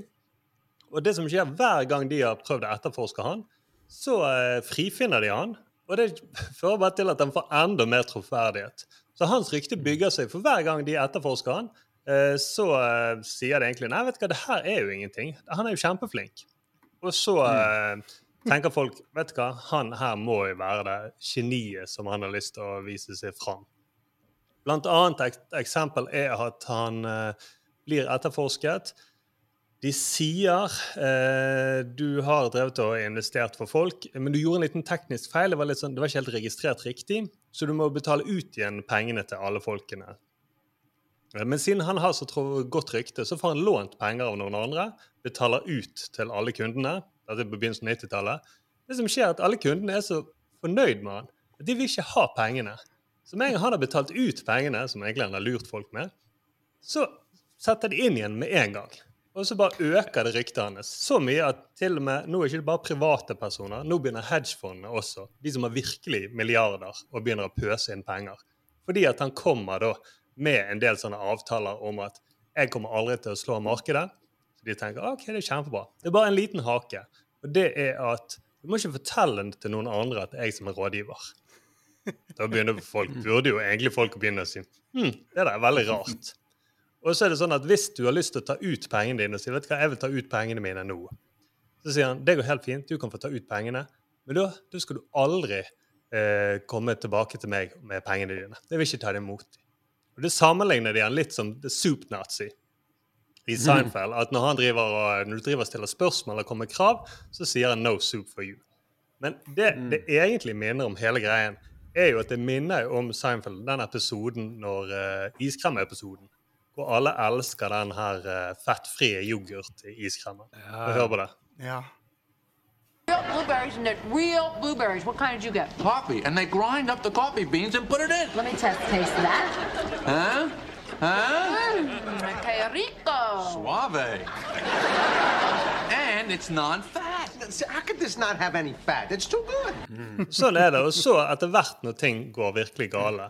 [0.91, 3.45] Og det som skjer hver gang de har prøvd å etterforske han,
[3.91, 5.53] så eh, frifinner de han.
[5.91, 6.21] Og det
[6.55, 8.85] fører bare til at han får enda mer troferdighet.
[9.17, 11.67] Så hans rykte bygger seg, for hver gang de etterforsker han,
[12.07, 15.35] eh, så eh, sier de egentlig nei, vet du hva, det her er jo ingenting.
[15.51, 16.45] Han er jo kjempeflink.
[17.01, 18.05] Og så mm.
[18.47, 20.97] tenker folk vet du hva, han her må jo være det
[21.33, 23.67] geniet som han har lyst til å vise seg fram.
[24.63, 27.47] Blant annet et eksempel er at han eh,
[27.89, 28.93] blir etterforsket.
[29.81, 34.85] De sier eh, du har drevet og investert for folk, men du gjorde en liten
[34.85, 35.55] teknisk feil.
[35.55, 38.83] Det var, sånn, det var ikke helt registrert riktig, så du må betale ut igjen
[38.85, 40.13] pengene til alle folkene.
[41.33, 42.29] Eh, Men siden han har så
[42.69, 44.91] godt rykte, så får han lånt penger av noen andre.
[45.25, 46.99] Betaler ut til alle kundene.
[47.25, 48.55] Dette er på begynnelsen av 90-tallet.
[48.85, 50.21] Det som skjer, er at alle kundene er så
[50.61, 51.35] fornøyd med han.
[51.57, 52.77] at De vil ikke ha pengene.
[53.25, 55.89] Så med en gang han har betalt ut pengene, som egentlig han har lurt folk
[55.95, 56.13] med,
[56.81, 57.07] så
[57.61, 59.01] setter de inn igjen med en gang.
[59.31, 62.49] Og så bare øker det ryktet hans så mye at til og med nå er
[62.49, 67.23] det ikke bare private personer, nå begynner hedgefondene også, de som har virkelig milliarder, og
[67.23, 68.39] begynner å pøse inn penger.
[68.87, 69.93] Fordi at han kommer da
[70.35, 72.19] med en del sånne avtaler om at
[72.57, 74.09] jeg kommer aldri til å slå markedet.
[74.59, 75.85] Så de tenker ok, det er kjempebra.
[76.01, 77.05] Det er bare en liten hake.
[77.45, 80.49] Og det er at du må ikke fortelle det til noen andre at det er
[80.49, 81.31] jeg som er rådgiver.
[82.37, 85.61] Da begynner folk, burde jo egentlig folk å begynne å si hm, det der er
[85.61, 86.31] veldig rart.
[87.01, 89.23] Og så er det sånn at hvis du har lyst til å ta ut pengene
[89.23, 90.99] dine og sier vet du hva, jeg vil ta ut pengene mine nå,
[91.81, 93.87] så sier han det går helt fint, du kan få ta ut pengene,
[94.29, 98.59] men da, da skal du aldri eh, komme tilbake til meg med pengene dine.
[98.69, 99.61] Jeg vil ikke ta det imot.
[100.17, 102.51] Og Det sammenligner de han litt som The Soup Nazi
[103.49, 104.13] i Seinfeld.
[104.13, 107.07] At når, han driver og, når du driver og stiller spørsmål og kommer med krav,
[107.33, 108.61] så sier han 'no soup for you'.
[109.21, 111.57] Men det det egentlig minner om hele greien,
[111.95, 116.29] er jo at det minner om Seinfeld, den episoden når uh, iskrem-episoden.
[116.81, 120.47] Hvor alle elsker den her uh, fettfrie yoghurt-iskremen.
[120.73, 121.27] Hør på det.
[121.61, 121.81] Ja.
[123.07, 125.05] Real blueberries and they're real blueberries.
[125.05, 125.69] What kind did you get?
[125.77, 128.29] Coffee, and they grind up the coffee beans and put it in.
[128.35, 129.47] Let me test taste that.
[130.05, 130.49] Huh?
[130.99, 131.77] Huh?
[131.77, 133.21] Mm, que rico.
[133.53, 134.25] Suave.
[135.91, 137.29] And it's non-fat.
[137.67, 139.11] How could this not have any fat?
[139.11, 139.75] It's too good.
[140.29, 140.81] Sånn er det.
[140.81, 143.29] Og så etter hvert når ting går virkelig gale,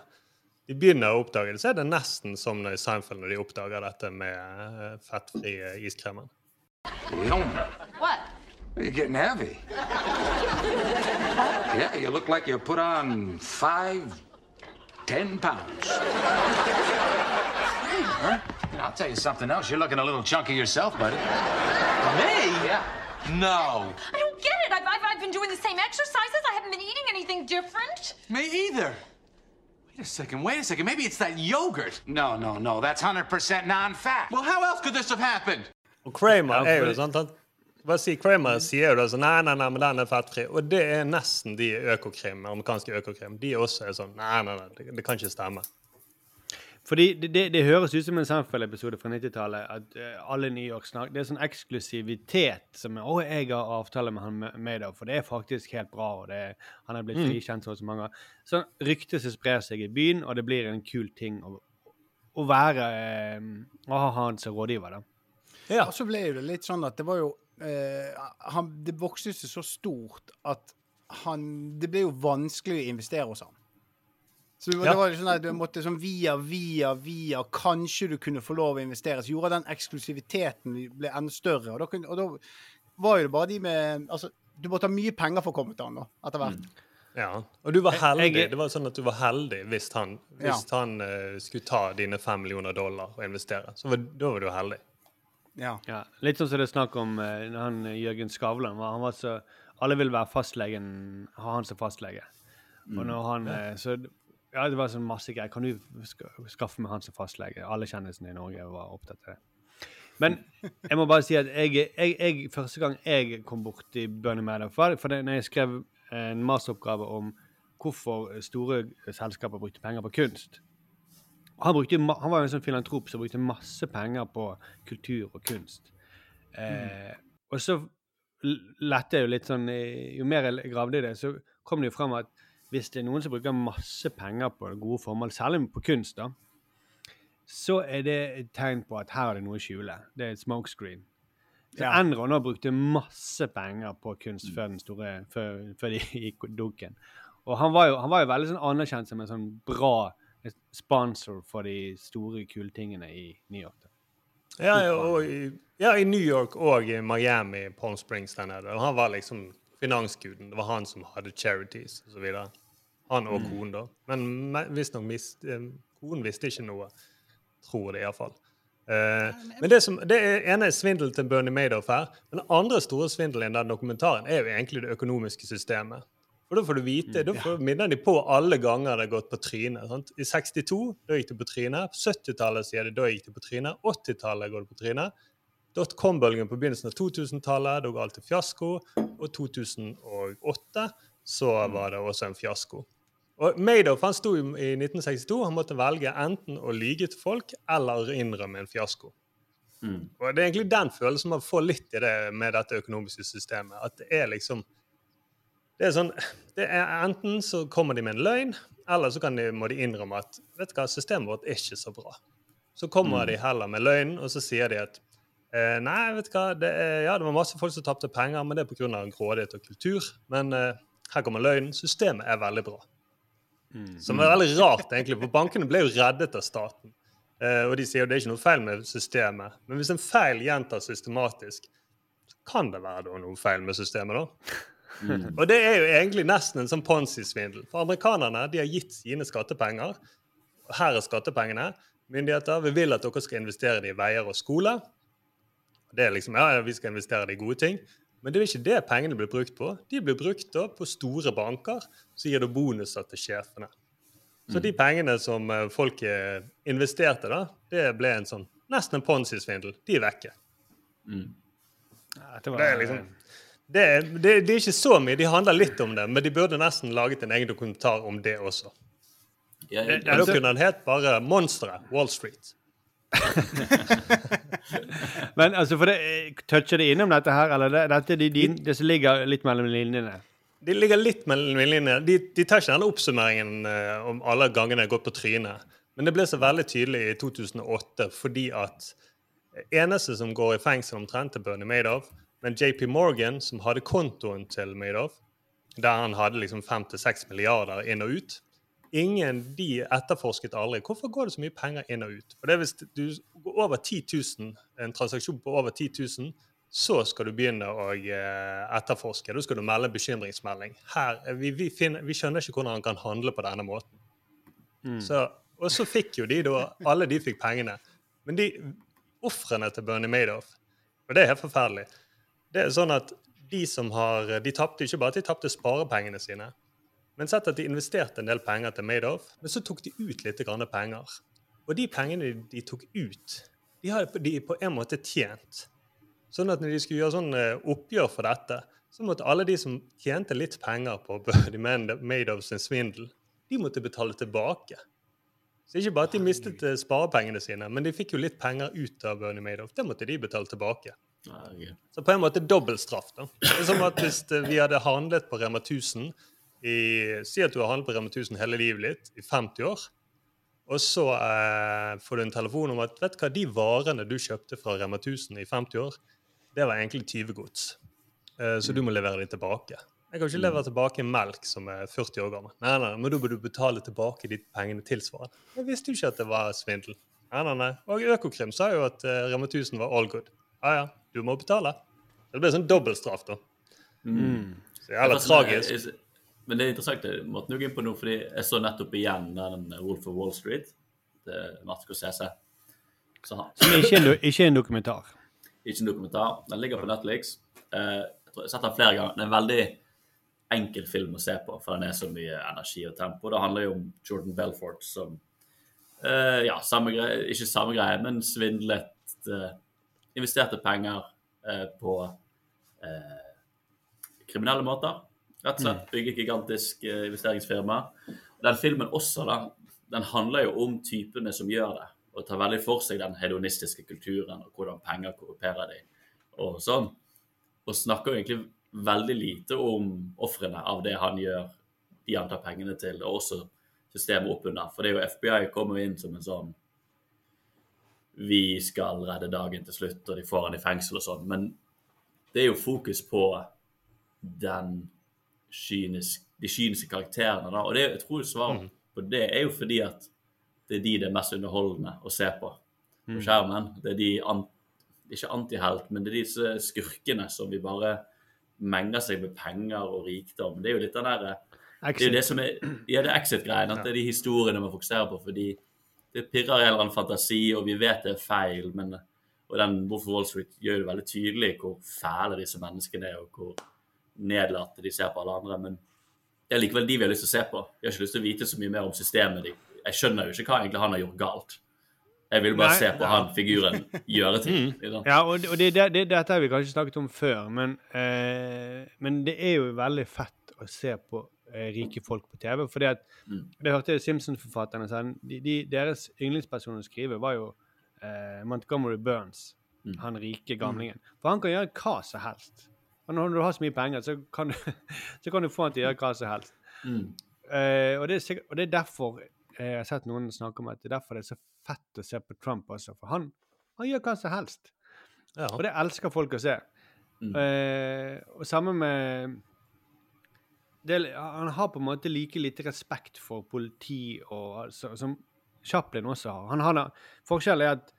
[0.67, 3.81] de begynner å oppdage det, så er det nesten som i Seinfeld når de oppdager
[3.83, 6.29] dette med fettfrie iskremen.
[7.99, 8.19] What?
[8.75, 9.57] You're getting heavy.
[11.75, 14.13] Yeah, you look like you put on five,
[15.05, 15.87] ten pounds.
[18.21, 18.39] Huh?
[18.79, 19.69] I'll tell you something else.
[19.69, 21.17] You're looking a little chunky yourself, buddy.
[21.17, 21.21] Me?
[22.65, 22.83] Yeah.
[23.33, 23.93] No.
[24.13, 24.71] I don't get it.
[24.71, 26.41] I've, I've, I've been doing the same exercises.
[26.49, 28.15] I haven't been eating anything different.
[28.29, 28.95] Me either.
[29.97, 30.85] Wait a second, wait a second.
[30.85, 32.01] Maybe it's that yogurt.
[32.07, 32.79] No, no, no.
[32.81, 34.31] That's 100% non-fat.
[34.31, 35.63] Well, how else could this have happened?
[36.05, 37.35] Og Kramer er jo sånn at
[37.85, 40.47] hva si, Kramer sier jo det sånn Nei, nei, nei, men den er fettfri.
[40.49, 43.37] Og det er nesten de Økokrim, amerikanske Økokrim.
[43.41, 45.63] De også er sånn Nei, nei, nei, det, det kan ikke stemme.
[46.91, 49.61] Fordi det, det, det høres ut som en Seinfeld-episode fra 90-tallet.
[49.77, 53.47] At uh, alle i New York snakker Det er sånn eksklusivitet som er 'Å, jeg
[53.53, 56.55] har avtale med han Ma- Madoff, for det er faktisk helt bra', og det,
[56.87, 57.29] han er blitt Mm.
[57.31, 58.15] frikjent så så mange ganger.
[58.45, 61.61] Sånn rykte som sprer seg i byen, og det blir en kul ting å,
[62.35, 62.83] å være
[63.37, 63.39] eh,
[63.87, 65.01] Å ha han som rådgiver, da.
[65.69, 65.85] Ja.
[65.87, 69.49] Og så ble det litt sånn at det var jo uh, han, Det vokste seg
[69.49, 70.73] så stort at
[71.23, 73.55] han Det ble jo vanskelig å investere hos han.
[74.61, 74.91] Så det var, Ja.
[74.93, 78.53] det var jo sånn at du måtte sånn via, via, via Kanskje du kunne få
[78.55, 79.23] lov å investere.
[79.25, 81.73] Så gjorde den eksklusiviteten ble enda større.
[81.73, 82.27] Og da, kunne, og da
[83.01, 84.29] var jo det bare de med Altså,
[84.61, 86.69] du måtte ha mye penger for å komme til han da, etter hvert.
[87.17, 87.31] Ja.
[87.65, 88.35] Og du var heldig.
[88.35, 91.93] Jeg- Det var sånn at du var heldig hvis han, hvis han uh, skulle ta
[91.93, 93.73] dine fem millioner dollar og investere.
[93.75, 94.77] Så var, da var du heldig.
[95.57, 95.79] Ja.
[95.87, 98.77] Ja, litt sånn som det er snakk om uh, han eh, Jørgen Skavlan.
[98.77, 99.41] var- Han var så
[99.81, 102.21] alle ville være fastlegen, ha han som fastlege.
[102.97, 103.97] Og når han uh, Så
[104.53, 105.51] ja, det var sånn masse greier.
[105.51, 105.79] Kan du
[106.51, 107.63] skaffe meg han som fastlege?
[107.63, 109.39] Alle kjendisene i Norge var opptatt av det.
[110.21, 114.45] Men jeg må bare si at jeg, jeg, jeg første gang jeg kom borti Bernie
[114.45, 115.79] Madoff, for det, når jeg skrev
[116.13, 117.31] en masteroppgave om
[117.81, 120.61] hvorfor store selskaper brukte penger på kunst.
[121.63, 124.45] Han, brukte, han var jo en sånn filantrop som brukte masse penger på
[124.89, 125.89] kultur og kunst.
[126.57, 127.13] Eh,
[127.51, 127.79] og så
[128.81, 131.31] lette jeg jo litt sånn eh, Jo mer jeg gravde i det, så
[131.63, 132.29] kom det jo fram at
[132.71, 136.17] hvis det er noen som bruker masse penger på det gode formål, særlig på kunst,
[136.17, 136.29] da,
[137.51, 139.97] så er det et tegn på at her er det noe å skjule.
[140.15, 141.01] Det er et smokescreen.
[141.75, 141.91] Så Ja.
[141.99, 146.95] Enron har brukt masse penger på kunst før, den store, før, før de gikk dunken.
[147.45, 150.11] Og han var, jo, han var jo veldig sånn anerkjent som en sånn bra
[150.71, 153.77] sponsor for de store, kule tingene i New York.
[153.83, 153.89] Da.
[154.61, 158.73] Ja, og i, ja, i New York og i Miami, Palm Springs der nede.
[158.75, 159.47] Og han var liksom
[159.81, 160.51] finansguden.
[160.51, 162.27] Det var han som hadde charities osv.
[163.11, 163.85] Han og konen, da.
[164.11, 165.67] Men visstnok mis- eh,
[165.99, 166.87] konen visste ikke noe.
[167.67, 168.33] Tror det, iallfall.
[168.89, 169.29] Uh,
[169.61, 170.17] men det, som, det
[170.49, 172.09] ene er svindel til Bernie Madoff her.
[172.31, 176.07] Men den andre store svindelen i den dokumentaren er jo egentlig det økonomiske systemet.
[176.51, 179.29] Og da får du vite, da får, minner de på alle ganger det har gått
[179.31, 180.09] på trynet.
[180.19, 181.93] I 62 da gikk det på trynet.
[181.93, 183.79] På 70-tallet sier de da gikk det på trynet.
[183.87, 185.21] 80-tallet går det på trynet.
[185.77, 188.73] Dotcom-bølgen på begynnelsen av 2000-tallet, da ga alt til fiasko.
[188.99, 190.89] Og 2008
[191.37, 192.83] så var det også en fiasko.
[193.41, 197.55] Og Madoff han sto i i 1962 han måtte velge enten å lyge til folk
[197.69, 199.09] eller innrømme en fiasko.
[200.21, 203.79] Og Det er egentlig den følelsen man får litt i det med dette økonomiske systemet.
[203.81, 204.61] At det er liksom
[205.81, 206.11] det er sånn,
[206.53, 208.51] det er Enten så kommer de med en løgn,
[208.85, 211.79] eller så kan de, må de innrømme at vet du hva, systemet vårt er ikke
[211.79, 212.13] så bra.
[212.77, 214.99] Så kommer de heller med løgn, og så sier de at
[215.57, 218.45] eh, nei, vet du hva, det, er, ja, det var masse folk som tapte penger,
[218.45, 219.01] men det er pga.
[219.15, 220.11] grådighet og kultur.
[220.29, 220.77] Men eh,
[221.15, 221.73] her kommer løgnen.
[221.73, 222.77] Systemet er veldig bra.
[224.03, 226.91] Som er veldig rart, egentlig, for bankene ble jo reddet av staten.
[227.41, 229.55] Eh, og de sier jo det er ikke noe feil med systemet.
[229.67, 231.69] Men hvis en feil gjentas systematisk,
[232.29, 234.59] så kan det være noe feil med systemet, da.
[235.39, 237.63] Og det er jo egentlig nesten en sånn Ponzi-svindel.
[237.71, 239.95] For amerikanerne de har gitt sine skattepenger.
[240.77, 241.71] Her er skattepengene.
[242.11, 244.75] Myndigheter, vi vil at dere skal investere det i veier og skole.
[245.95, 247.79] Det er liksom, ja, Vi skal investere det i gode ting.
[248.21, 249.71] Men det er ikke det pengene blir brukt på.
[249.89, 251.81] De blir brukt da på store banker,
[252.15, 253.67] så gir det bonuser til sjefene.
[254.51, 259.05] Så de pengene som eh, folk eh, investerte, da, det ble en sånn nesten en
[259.05, 259.73] Ponzi-svindel.
[259.87, 260.31] De er vekke.
[262.15, 263.01] Ja, det var, Det er liksom
[263.71, 263.83] det
[264.21, 265.15] det, det er ikke så mye.
[265.15, 268.37] De handler litt om det, men de burde nesten laget en egen dokumentar om det
[268.39, 268.71] også.
[269.71, 272.53] Ja, jeg, jeg- da kunne den het bare 'Monsteret Wall Street'.
[275.39, 278.29] Men altså, for det, eh, toucher det innom dette her, eller det, dette er de,
[278.35, 280.15] de, det som ligger litt mellom linjene?
[280.61, 281.99] De ligger litt mellom linjene.
[282.05, 285.59] De, de tar ikke denne oppsummeringen uh, om alle gangene jeg har gått på trynet.
[285.97, 288.77] Men det ble så veldig tydelig i 2008 fordi at
[289.75, 292.07] eneste som går i fengsel omtrent, er Bernie Madoff.
[292.41, 295.13] Men JP Morgan, som hadde kontoen til Madoff,
[295.77, 298.31] der han hadde liksom 5-6 milliarder inn og ut
[298.91, 300.81] Ingen de etterforsket aldri.
[300.83, 302.35] Hvorfor går det så mye penger inn og ut?
[302.39, 303.05] For det er Hvis du
[303.43, 306.33] går over 10 000, en transaksjon på over 10 000,
[306.71, 309.33] så skal du begynne å eh, etterforske.
[309.35, 310.75] Da skal du melde bekymringsmelding.
[310.93, 313.97] Her, eh, vi, vi, finner, vi skjønner ikke hvordan han kan handle på denne måten.
[315.03, 315.25] Så,
[315.61, 317.75] og så fikk jo de da Alle de fikk pengene.
[318.25, 318.47] Men de
[319.21, 320.55] ofrene til Bernie Madoff
[321.05, 321.83] Og det er helt forferdelig.
[322.49, 323.11] Det er sånn at
[323.51, 326.49] de som har De tapte ikke bare at de tapte sparepengene sine,
[327.19, 330.23] men sett at de investerte en del penger til Madoff, men så tok de ut
[330.25, 331.17] litt penger.
[331.67, 333.37] Og de pengene de tok ut,
[333.81, 335.65] de har de på en måte tjent.
[336.31, 339.57] Sånn at når de skulle gjøre sånn eh, oppgjør for dette, så måtte alle de
[339.59, 343.11] som tjente litt penger på Bernie Madoff sin svindel,
[343.51, 344.79] de måtte betale tilbake.
[345.67, 348.73] Så ikke bare at de mistet eh, sparepengene sine, men de fikk jo litt penger
[348.75, 349.71] ut av Bernie Madoff.
[349.75, 350.95] Det måtte de betale tilbake.
[351.95, 353.11] Så på en måte dobbeltstraff.
[353.15, 353.27] da.
[353.43, 356.11] Det er som at hvis eh, vi hadde handlet på Rema 1000
[356.63, 359.85] i, Si at du har handlet på Rema 1000 hele livet ditt i 50 år.
[360.71, 364.15] Og så eh, får du en telefon om at vet du hva, de varene du
[364.21, 365.97] kjøpte fra Rema 1000 i 50 år,
[366.55, 367.77] det var egentlig tyvegods.
[368.39, 369.75] Eh, så du må levere dem tilbake.
[370.11, 372.51] Jeg kan ikke levere tilbake melk som er 40 år gammel.
[372.63, 375.31] Nei, nei, men da bør du betale tilbake de pengene tilsvarende.
[375.55, 376.97] Jeg visste jo ikke at det var svindel.
[377.31, 377.69] Nei, nei, nei.
[377.87, 380.27] Og Økokrim sa jo at eh, Rema 1000 var all good.
[380.61, 381.73] Ja, ja, du må betale.
[382.31, 383.39] Det ble sånn dobbeltstraff, da.
[384.05, 385.97] Så jævla Jeg- tragisk.
[386.45, 389.31] Men det er interessant det du går inn på nå, fordi jeg så nettopp igjen
[389.37, 390.71] den Wolf of Wall Street
[391.27, 391.95] til Martin.
[393.21, 393.43] Som
[393.77, 395.11] ikke en, ikke en dokumentar.
[395.63, 396.39] ikke en dokumentar.
[396.49, 397.37] Den ligger på Netflix.
[397.73, 398.01] Eh,
[398.31, 399.13] Jeg har sett den flere ganger.
[399.15, 399.63] Det er en veldig
[400.55, 403.29] enkel film å se på, for den er så mye energi og tempo.
[403.29, 405.13] Det handler jo om Jordan Belfort som
[406.03, 409.51] uh, Ja, samme greie, ikke samme greie, men svindlet uh,
[410.15, 411.05] Investerte penger
[411.79, 411.93] på
[414.27, 414.99] kriminelle måter.
[415.41, 417.79] Rett og slett bygge et gigantisk eh, investeringsfirma.
[418.45, 419.37] Den filmen også, da,
[419.93, 423.85] den handler jo om typene som gjør det, og tar veldig for seg den hedonistiske
[423.87, 425.79] kulturen og hvordan penger korrumperer de,
[426.43, 426.91] og sånn.
[427.65, 429.89] Og snakker egentlig veldig lite om
[430.23, 431.49] ofrene av det han gjør,
[432.07, 433.41] de han tar pengene til, og også
[433.91, 434.71] systemet oppunder.
[434.75, 436.57] For det er jo FBI kommer inn som en sånn
[438.21, 441.27] Vi skal redde dagen til slutt, og de får han i fengsel og sånn.
[441.27, 441.45] Men
[442.33, 443.23] det er jo fokus på
[444.21, 444.75] den
[445.51, 447.51] kynisk, de kyniske karakterene.
[447.51, 450.07] da, Og det, jeg tror svaret på det er jo fordi at
[450.69, 452.57] det er de det er mest underholdende å se på på
[453.17, 453.21] Mm.
[453.25, 453.81] skjermen.
[453.83, 454.43] Det er de an,
[455.11, 457.97] ikke antihelt, men det er disse skurkene som vi bare
[458.59, 460.61] menger seg med penger og rikdom.
[460.61, 461.35] Det er jo litt den der
[461.81, 462.51] Det er jo det som er
[462.87, 463.71] Ja, det er exit-greien.
[463.71, 465.57] At det er de historiene man fokuserer på fordi
[466.13, 468.93] det pirrer en eller annen fantasi, og vi vet det er feil, men
[469.49, 473.29] og den Hvorfor Wall Street gjør det veldig tydelig hvor fæle disse menneskene er, og
[473.35, 473.55] hvor
[474.21, 475.57] nedlatte de ser på alle andre.
[475.65, 475.79] Men
[476.47, 477.65] det er likevel de vi har lyst til å se på.
[477.79, 479.45] Vi har ikke lyst til å vite så mye mer om systemet.
[479.47, 479.81] De.
[479.85, 481.59] Jeg skjønner jo ikke hva egentlig han har gjort galt.
[482.31, 482.79] Jeg vil bare Nei.
[482.79, 483.81] se på han figuren
[484.17, 484.69] gjøre ting.
[484.71, 485.01] ikke?
[485.03, 488.87] Ja, og, og det, det, det, dette har vi kanskje snakket om før, men, eh,
[489.03, 492.63] men det er jo veldig fett å se på eh, rike folk på TV.
[492.71, 495.03] fordi at, Det hørte jeg Simpsons-forfatterne sa.
[495.03, 497.49] De, de, deres yndlingsperson å skrive var jo
[497.99, 499.49] eh, Montgomery Burns,
[499.99, 501.01] han rike gamlingen.
[501.19, 502.67] For han kan gjøre hva som helst.
[503.07, 504.55] Og når du har så mye penger, så kan du,
[505.23, 506.57] så kan du få han til å gjøre hva som helst.
[506.85, 507.05] Mm.
[507.51, 510.63] Uh, og, det er sikkert, og det er derfor eh, jeg har sett noen snakke
[510.63, 512.95] om at det er derfor det er så fett å se på Trump også.
[512.99, 513.27] For han,
[513.81, 514.71] han gjør hva som helst.
[515.51, 516.57] Og det elsker folk å se.
[517.21, 519.35] Eh, og sammen med
[520.81, 525.17] det, Han har på en måte like lite respekt for politi og, altså, som
[525.63, 526.47] Chaplin også har.
[526.49, 526.93] Han har
[527.29, 527.93] forskjellen er at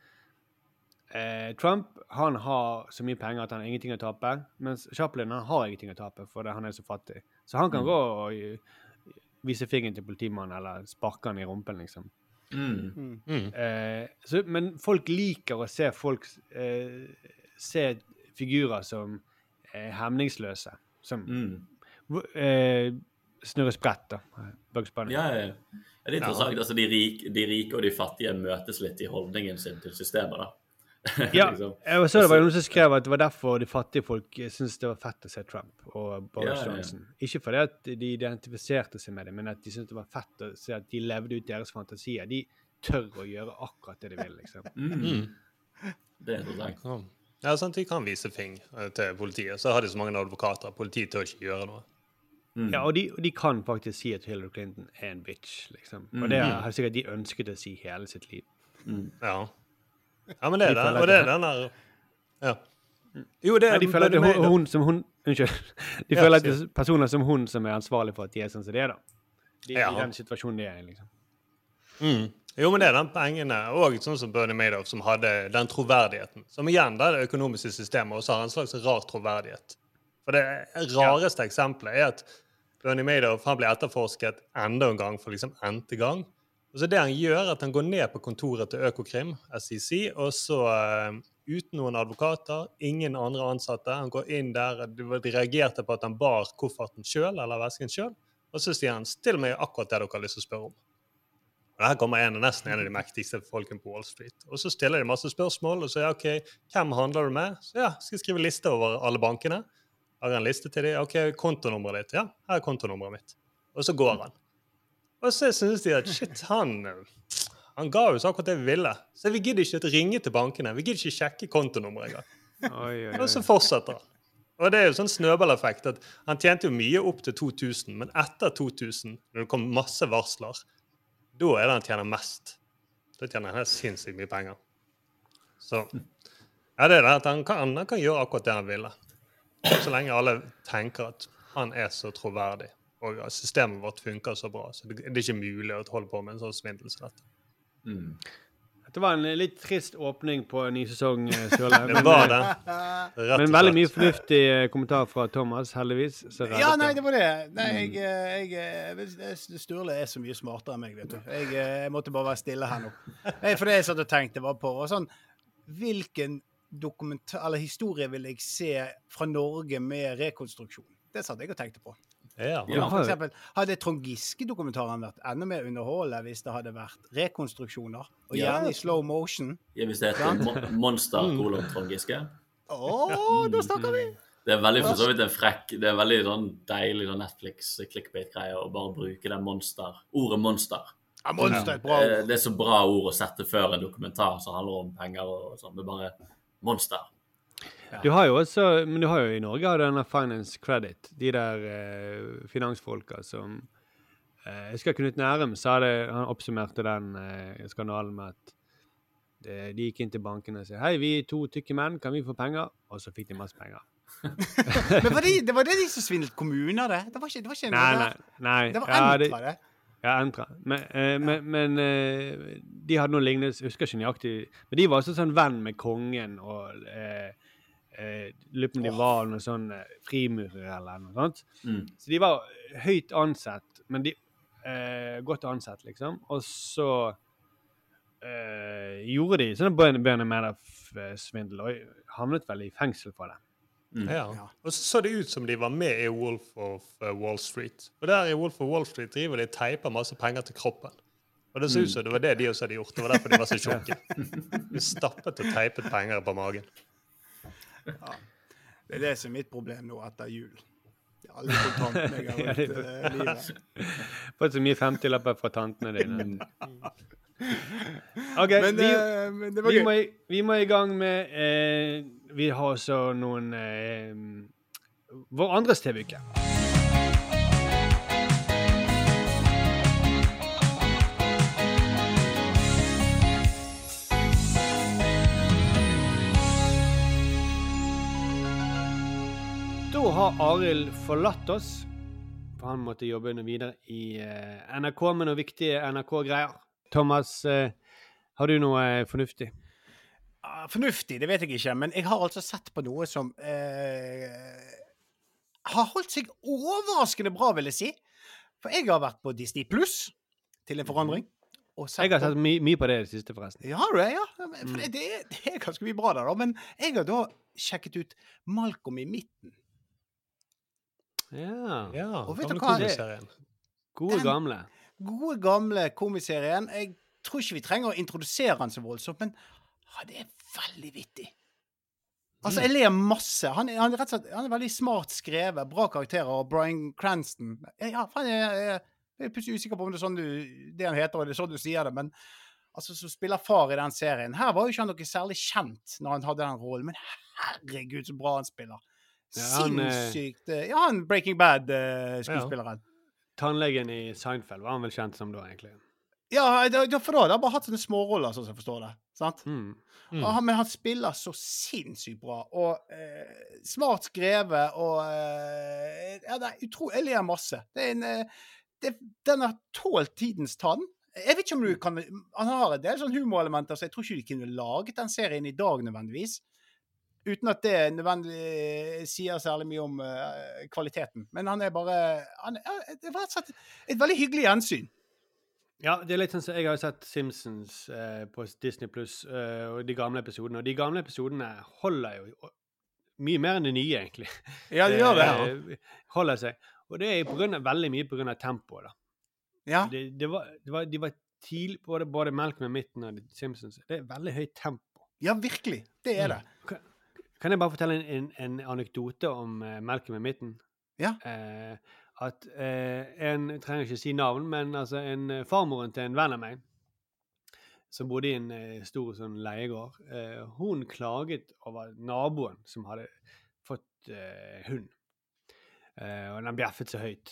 [1.14, 5.31] eh, Trump han har så mye penger at han har ingenting å tape, mens Chaplin
[5.31, 7.22] han har ingenting å tape fordi han er så fattig.
[7.46, 7.87] Så han kan Mm.
[7.87, 8.59] gå og
[9.44, 12.11] vise fingeren til politimannen eller sparke han i rumpen, liksom.
[12.53, 13.53] Mm.
[13.55, 17.09] Eh, så, men folk liker å se folk eh,
[17.57, 17.87] se
[18.37, 19.20] figurer som
[19.75, 20.75] er hemningsløse.
[21.03, 21.25] Som
[22.09, 22.92] hvor- eh,
[23.42, 24.18] snurrer sprett, da.
[24.72, 25.14] Bugs Bunny.
[25.14, 25.46] Ja, ja, ja.
[25.46, 26.59] Ja, Det er interessant.
[26.59, 30.37] Altså, de, rike, de rike og de fattige møtes litt i holdningen sin til systemet.
[30.38, 30.51] da.
[31.35, 31.73] Ja, Liksom.
[31.85, 34.77] jeg så det var noen som skrev at det var derfor de fattige folk syntes
[34.79, 36.75] det var fett å se Trump og Boris Ja, ja, ja.
[36.77, 37.01] Johnson.
[37.27, 40.45] Ikke fordi at de identifiserte seg med det, men at de syntes det var fett
[40.47, 42.29] å se at de levde ut deres fantasier.
[42.31, 42.45] De
[42.83, 44.69] tør å gjøre akkurat det de vil, liksom.
[45.83, 45.95] Mm.
[46.23, 47.09] Det er interessant.
[47.43, 49.59] Ja, sant, De kan vise fing eh, til politiet.
[49.59, 50.71] Så har de så mange advokater.
[50.77, 51.81] Politiet tør ikke gjøre noe.
[52.71, 56.05] Ja, og de, de kan faktisk si at Hillary Clinton er en bitch, liksom.
[56.21, 58.45] Og det har sikkert de ønsket å si hele sitt liv.
[59.25, 59.49] Ja.
[60.29, 61.01] Ja, men det er De det.
[61.01, 61.71] Og det er den der
[62.43, 62.55] Ja.
[63.45, 65.49] Jo, det er er de føler det er hun, som hun Unnskyld.
[66.09, 68.41] De Ja, føler at det er personer som hun som er ansvarlig for at de
[68.43, 68.97] er sånn som de er, da.
[69.69, 69.91] De, Ja.
[69.93, 71.07] I den situasjonen de er i, liksom.
[72.01, 72.33] Mm.
[72.57, 76.45] Jo, men det er den pengene, og sånn som Bernie Madoff, som hadde den troverdigheten.
[76.51, 79.77] Som igjen, da, det økonomiske systemet også har en slags rar troverdighet.
[80.27, 80.43] For det
[80.97, 82.25] rareste eksempelet er at
[82.83, 86.27] Bernie Madoff han ble etterforsket enda en gang for liksom n-te gang.
[86.73, 89.91] Og så det han gjør, er at han går ned på kontoret til Økokrim, SEC,
[90.17, 93.93] og så uh, uten noen advokater, ingen andre ansatte.
[93.93, 97.93] Han går inn der, de de reagerte på at han bar kofferten sjøl, eller vesken
[97.93, 98.15] sjøl,
[98.53, 100.81] og så sier han 'still meg akkurat det dere har lyst til å spørre om'.
[101.81, 104.37] Og her kommer en, nesten en av de mektigste folkene på Wall Street.
[104.49, 106.27] Og så stiller de masse spørsmål, og så ja, OK,
[106.73, 107.57] hvem handler du med?
[107.61, 109.65] Så ja, skal jeg skrive liste over alle bankene.
[110.23, 111.01] Har en liste til dem?
[111.03, 112.21] OK, kontonummeret ditt?
[112.21, 113.37] Ja, her er kontonummeret mitt.
[113.75, 114.37] Og så går han.
[115.23, 116.83] Og så synes de at shit, han
[117.77, 118.93] han ga jo så akkurat det vi ville.
[119.17, 120.75] Så vi gidder ikke å ringe til bankene.
[120.77, 123.20] Vi gidder ikke sjekke kontonummeret engang.
[123.23, 124.09] Og så fortsetter han.
[124.62, 128.12] Og det er jo sånn snøballeffekt at han tjente jo mye opp til 2000, men
[128.18, 130.61] etter 2000, når det kom masse varsler,
[131.41, 132.57] da er det han tjener mest.
[133.18, 134.61] Da tjener han helt sinnssykt mye penger.
[135.62, 138.93] Så ja, det er det at han kan, han kan gjøre akkurat det han ville.
[139.73, 140.37] Så lenge alle
[140.68, 142.68] tenker at han er så troverdig,
[143.03, 146.22] og systemet vårt funker så bra, så det, det er ikke mulig å holde på
[146.22, 147.26] med en sånn svindel som dette.
[147.88, 148.14] Mm.
[148.92, 151.78] Dette var en litt trist åpning på en ny sesong, eh, Sørle.
[151.88, 152.50] Det men, var eh,
[153.16, 153.38] det.
[153.40, 156.18] Men veldig mye fornuftig eh, kommentar fra Thomas, heldigvis.
[156.34, 156.98] Så Ja, nei, det.
[156.98, 157.30] det var det.
[157.57, 161.16] Nei, jeg, eh, jeg, jeg, Sturle er så mye smartere enn meg, vet du.
[161.24, 162.92] Jeg, jeg måtte bare være stille her nå.
[163.46, 165.09] Nei, for det jeg satt og tenkte var på, var sånn
[165.72, 168.72] Hvilken dokumentar, eller historie vil jeg se
[169.09, 170.90] fra Norge med rekonstruksjon?
[171.16, 171.96] Det satt jeg og tenkte på.
[172.41, 172.62] Ja.
[172.68, 172.89] Ja.
[172.89, 178.09] For eksempel, hadde Trond Giske-dokumentaren vært enda mer underholdende hvis det hadde vært rekonstruksjoner?
[178.30, 179.57] Og gjerne i slow motion.
[179.76, 182.22] Ja, hvis det heter Mon Monster kolon Trond Giske.
[182.72, 184.07] Å, da snakker vi!
[184.43, 188.57] Det er veldig for så vidt en frekk Det er veldig sånn deilig sånn Netflix-clickbait-greie
[188.59, 190.89] å bare bruke det monster, ordet monster.
[191.22, 192.24] Ja, monster er bra Eh.
[192.26, 195.61] Det er så bra ord å sette før en dokumentar som handler om penger og
[195.61, 195.76] sånn.
[195.76, 196.11] Det er bare
[196.66, 197.05] monster.
[198.01, 201.12] Du har jo også, men du har jo i Norge har du denne Finance Credit,
[201.20, 203.59] de der eh, finansfolka som
[204.47, 208.55] eh, Jeg husker Knut Nærum sa det, han oppsummerte den eh, skandalen med at
[209.43, 212.14] det, de gikk inn til bankene og sa hei, vi er to tykke menn, kan
[212.14, 212.70] vi få penger?
[212.93, 213.82] Og så fikk de masse penger.
[215.03, 217.03] Men var det, det var det de som svindlet kommuner, det?
[217.12, 218.11] Det var ikke, det var ikke Nei, nei.
[218.38, 218.64] nei.
[218.72, 219.55] Det var ja, Entra, det.
[220.03, 220.47] Ja, Entra.
[220.64, 224.34] Men, eh, men, men eh, de hadde noe lignende, jeg husker ikke nøyaktig
[224.70, 227.41] Men de var også sånn venn med kongen og eh, eh,
[227.93, 229.66] Lurer på om de var noe sånn
[230.07, 231.43] frimurer frimurere eller noe sånt.
[231.66, 231.82] Mm.
[232.01, 232.47] Så de var
[232.86, 234.14] høyt ansett, men de
[234.64, 236.18] eh, godt ansett, liksom.
[236.32, 236.88] Og så
[238.24, 241.80] eh, gjorde de sånne Bernie Madoff-svindel og
[242.16, 243.38] havnet vel i fengsel for det.
[243.93, 244.09] Mm.
[244.09, 244.49] Ja.
[244.64, 247.90] Og så så det ut som de var med i Wolf of eh, Wall Street.
[248.01, 250.95] Og der i Wolf of Wall Street driver de teiper masse penger til kroppen.
[251.53, 252.95] Og det så ut som det var det de også hadde gjort.
[252.97, 253.97] Det var derfor de var så tjukke.
[254.72, 256.64] De stappet og teipet penger på magen.
[257.85, 260.53] Det er det som er mitt problem nå etter jul.
[261.22, 263.51] Er alle kontantene jeg har rundt eh, livet.
[264.43, 266.39] Fått så mye 50-lapper fra tantene dine.
[268.39, 269.87] OK, Men, vi, uh, men det var vi, gøy.
[269.87, 269.97] må,
[270.30, 272.05] vi må i gang med eh,
[272.39, 274.14] Vi har også noen eh,
[275.35, 276.22] Vår andres TV-uke.
[290.13, 291.69] Har Arild forlatt oss,
[292.61, 296.53] for han måtte jobbe noe videre i eh, NRK med noen viktige NRK-greier.
[296.93, 297.73] Thomas, eh,
[298.39, 299.49] har du noe eh, fornuftig?
[300.45, 304.29] Ah, Fornuftig, det vet jeg ikke, men jeg har altså sett på noe som eh,
[305.73, 307.91] har holdt seg overraskende bra, vil jeg si.
[308.63, 310.11] For jeg har vært på Disney Pluss,
[310.69, 311.25] til en forandring.
[311.73, 313.65] Jeg har sett sett my mye på det i det siste, forresten.
[313.71, 314.11] Ja, du det?
[314.13, 314.29] Ja.
[314.37, 316.37] For det, det er ganske mye bra der, da.
[316.37, 317.25] Men jeg har da
[317.57, 319.57] sjekket ut Malcolm i midten.
[321.33, 321.91] Ja.
[321.97, 323.28] Ja, Og vet gamle komiserien.
[323.95, 324.59] Gode, Den- gamle.
[325.03, 326.68] Gode, gamle komiserien.
[326.72, 330.93] Jeg tror ikke vi trenger å introdusere han så voldsomt, men ja, det er veldig
[330.95, 331.28] vittig.
[332.45, 333.47] Altså, jeg ler masse.
[333.55, 335.68] Han er, han er rett og slett han er veldig smart skrevet.
[335.70, 336.26] Bra karakterer.
[336.26, 338.80] Og Bryan Cranston Ja, han er,
[339.20, 340.24] jeg er plutselig usikker på om det er sånn du,
[340.74, 342.11] det han heter, og det er sånn du sier det, men
[342.74, 345.95] altså, som spiller far i den serien Her var jo ikke han noe særlig kjent
[346.03, 346.99] når han hadde den rollen, men
[347.39, 348.83] herregud, så bra han spiller.
[349.37, 352.83] Eh, Sinnssykt eh, Ja, han Breaking Bad-skuespilleren.
[353.41, 355.72] Tannlegen i Seinfeld var han vel kjent som da, egentlig.
[356.33, 356.45] Ja,
[357.01, 358.93] for da har han bare hatt sånne småroller, sånn som jeg forstår det.
[359.16, 359.43] Sant?
[359.45, 359.74] Mm.
[360.20, 366.39] Og han, men han spiller så sinnssykt bra, og eh, smart skrevet, og eh, Ja,
[366.41, 367.61] det er utrolig Jeg ler masse.
[367.72, 368.43] Det er en eh,
[368.83, 370.85] det, Den har tålt tidens tann.
[371.16, 374.09] Jeg vet ikke om du kan Han har en del sånn humorelementer, så jeg tror
[374.09, 376.41] ikke de kunne laget den serien i dag nødvendigvis.
[377.27, 381.29] Uten at det nødvendig sier særlig mye om uh, kvaliteten.
[381.33, 381.95] Men han er bare
[382.43, 383.53] han, er- Det var og slett
[383.89, 384.89] et veldig hyggelig gjensyn.
[385.83, 389.64] Ja, det er litt sånn som Jeg har sett Simpsons eh, på Disney Pluss eh,
[389.66, 390.61] og de gamle episodene.
[390.61, 391.49] Og de gamle episodene
[391.81, 392.51] holder jo
[393.27, 394.29] mye mer enn de nye, egentlig.
[394.70, 395.27] Ja, de gjør det.
[395.27, 395.81] Ja.
[396.16, 396.68] holder seg.
[396.91, 398.35] Og det er på grunn av, veldig mye pga.
[398.39, 398.95] tempoet, da.
[399.73, 399.83] Ja.
[399.91, 403.81] Det, det var, det var, de var tidlig både, både Malcolm i midten og Simpsons.
[403.89, 405.07] Det er veldig høyt tempo.
[405.23, 405.83] Ja, virkelig.
[406.07, 406.41] Det er det.
[406.70, 406.79] Kan,
[407.43, 410.55] kan jeg bare fortelle en, en, en anekdote om uh, Malcolm i midten?
[411.03, 411.16] Ja.
[411.26, 411.74] Uh,
[412.22, 416.18] at uh, en jeg trenger ikke si navn, men altså en uh, farmoren til en
[416.18, 416.61] venn av meg
[417.93, 419.99] som bodde i en uh, stor sånn leiegård,
[420.57, 423.09] hun klaget over naboen som hadde
[423.66, 424.09] fått
[424.66, 424.88] hund.
[426.01, 427.30] Og den bjeffet så høyt.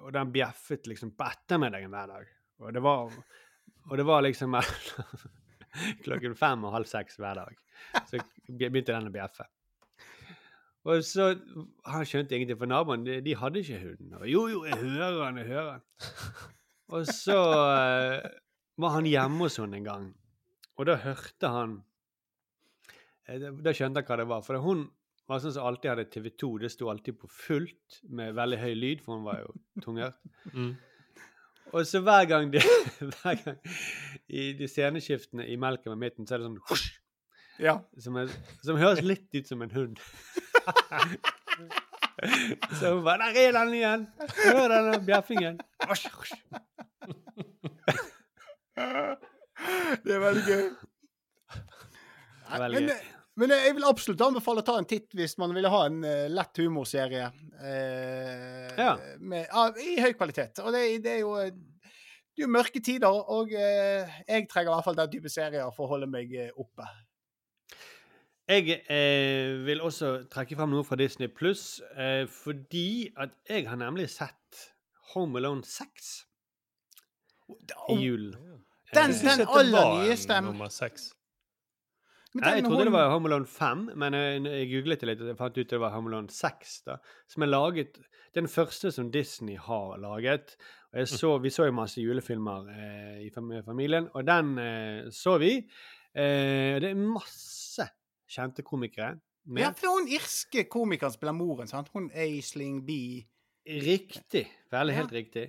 [0.00, 2.32] Og den bjeffet liksom på ettermiddagen hver dag.
[2.64, 3.12] Og det var,
[3.84, 4.56] og det var liksom
[6.04, 7.60] klokken fem og halv seks hver dag.
[8.08, 9.46] Så begynte den å bjeffe.
[10.84, 11.30] Og så
[11.88, 14.16] Han skjønte ingenting, for naboen de, de hadde ikke hund.
[14.20, 15.86] Og jo, jo, jeg hører han, jeg hører han.
[16.94, 18.26] Og så uh,
[18.80, 20.10] var han hjemme hos henne en gang,
[20.76, 21.78] og da hørte han
[23.30, 24.42] eh, Da skjønte han hva det var.
[24.44, 24.84] For hun
[25.30, 26.50] var sånn som alltid hadde TV 2.
[26.64, 29.54] Det sto alltid på fullt med veldig høy lyd, for hun var jo
[29.86, 30.20] tunghørt.
[30.52, 30.74] Mm.
[31.74, 32.60] Og så hver gang, de,
[33.10, 33.58] hver gang
[34.28, 37.00] i de sceneskiftene i Melken med midten, så er det sånn husk,
[37.62, 37.76] Ja.
[38.02, 38.30] Som, er,
[38.66, 39.98] som høres litt ut som en hund.
[42.78, 44.06] Så hun bare 'Der er den igjen!
[44.44, 45.58] Hør den bjeffingen!'
[50.04, 50.62] Det er veldig gøy.
[51.50, 52.88] Det er veldig gøy.
[52.88, 56.02] men men jeg vil absolutt anbefale å ta en titt hvis man ville ha en
[56.06, 58.92] uh, lett humorserie uh, ja.
[59.18, 60.60] med, uh, i høy kvalitet.
[60.62, 61.34] Og det, det er jo
[62.34, 65.86] det er mørke tider, og eh, jeg trenger i hvert fall den type serier for
[65.86, 66.88] å holde meg oppe.
[68.50, 68.80] Jeg
[69.62, 71.78] vil også trekke frem noe fra Disney Pluss,
[72.34, 74.64] fordi at jeg har nemlig sett
[75.12, 76.10] Home Alone 6
[77.94, 78.34] i julen.
[78.90, 80.40] Den, den aller nyeste.
[80.42, 81.12] Nummer 6
[82.34, 85.28] jeg trodde trodde det var Home Alone 5, men jeg, jeg googlet det litt og
[85.30, 86.72] jeg fant ut det var Home Alone 6.
[86.88, 86.96] da,
[87.30, 87.98] Som er laget
[88.34, 90.56] Den første som Disney har laget.
[90.92, 95.36] Og jeg så, Vi så jo masse julefilmer eh, i familien, og den eh, så
[95.38, 95.52] vi.
[96.14, 97.86] Eh, det er masse
[98.30, 99.14] kjente komikere
[99.46, 99.62] med.
[99.62, 101.90] Ja, for hun irske komikeren spiller moren, sant?
[101.94, 102.90] Hun Aisling B.
[103.64, 104.48] Riktig.
[104.72, 105.46] Veldig helt riktig.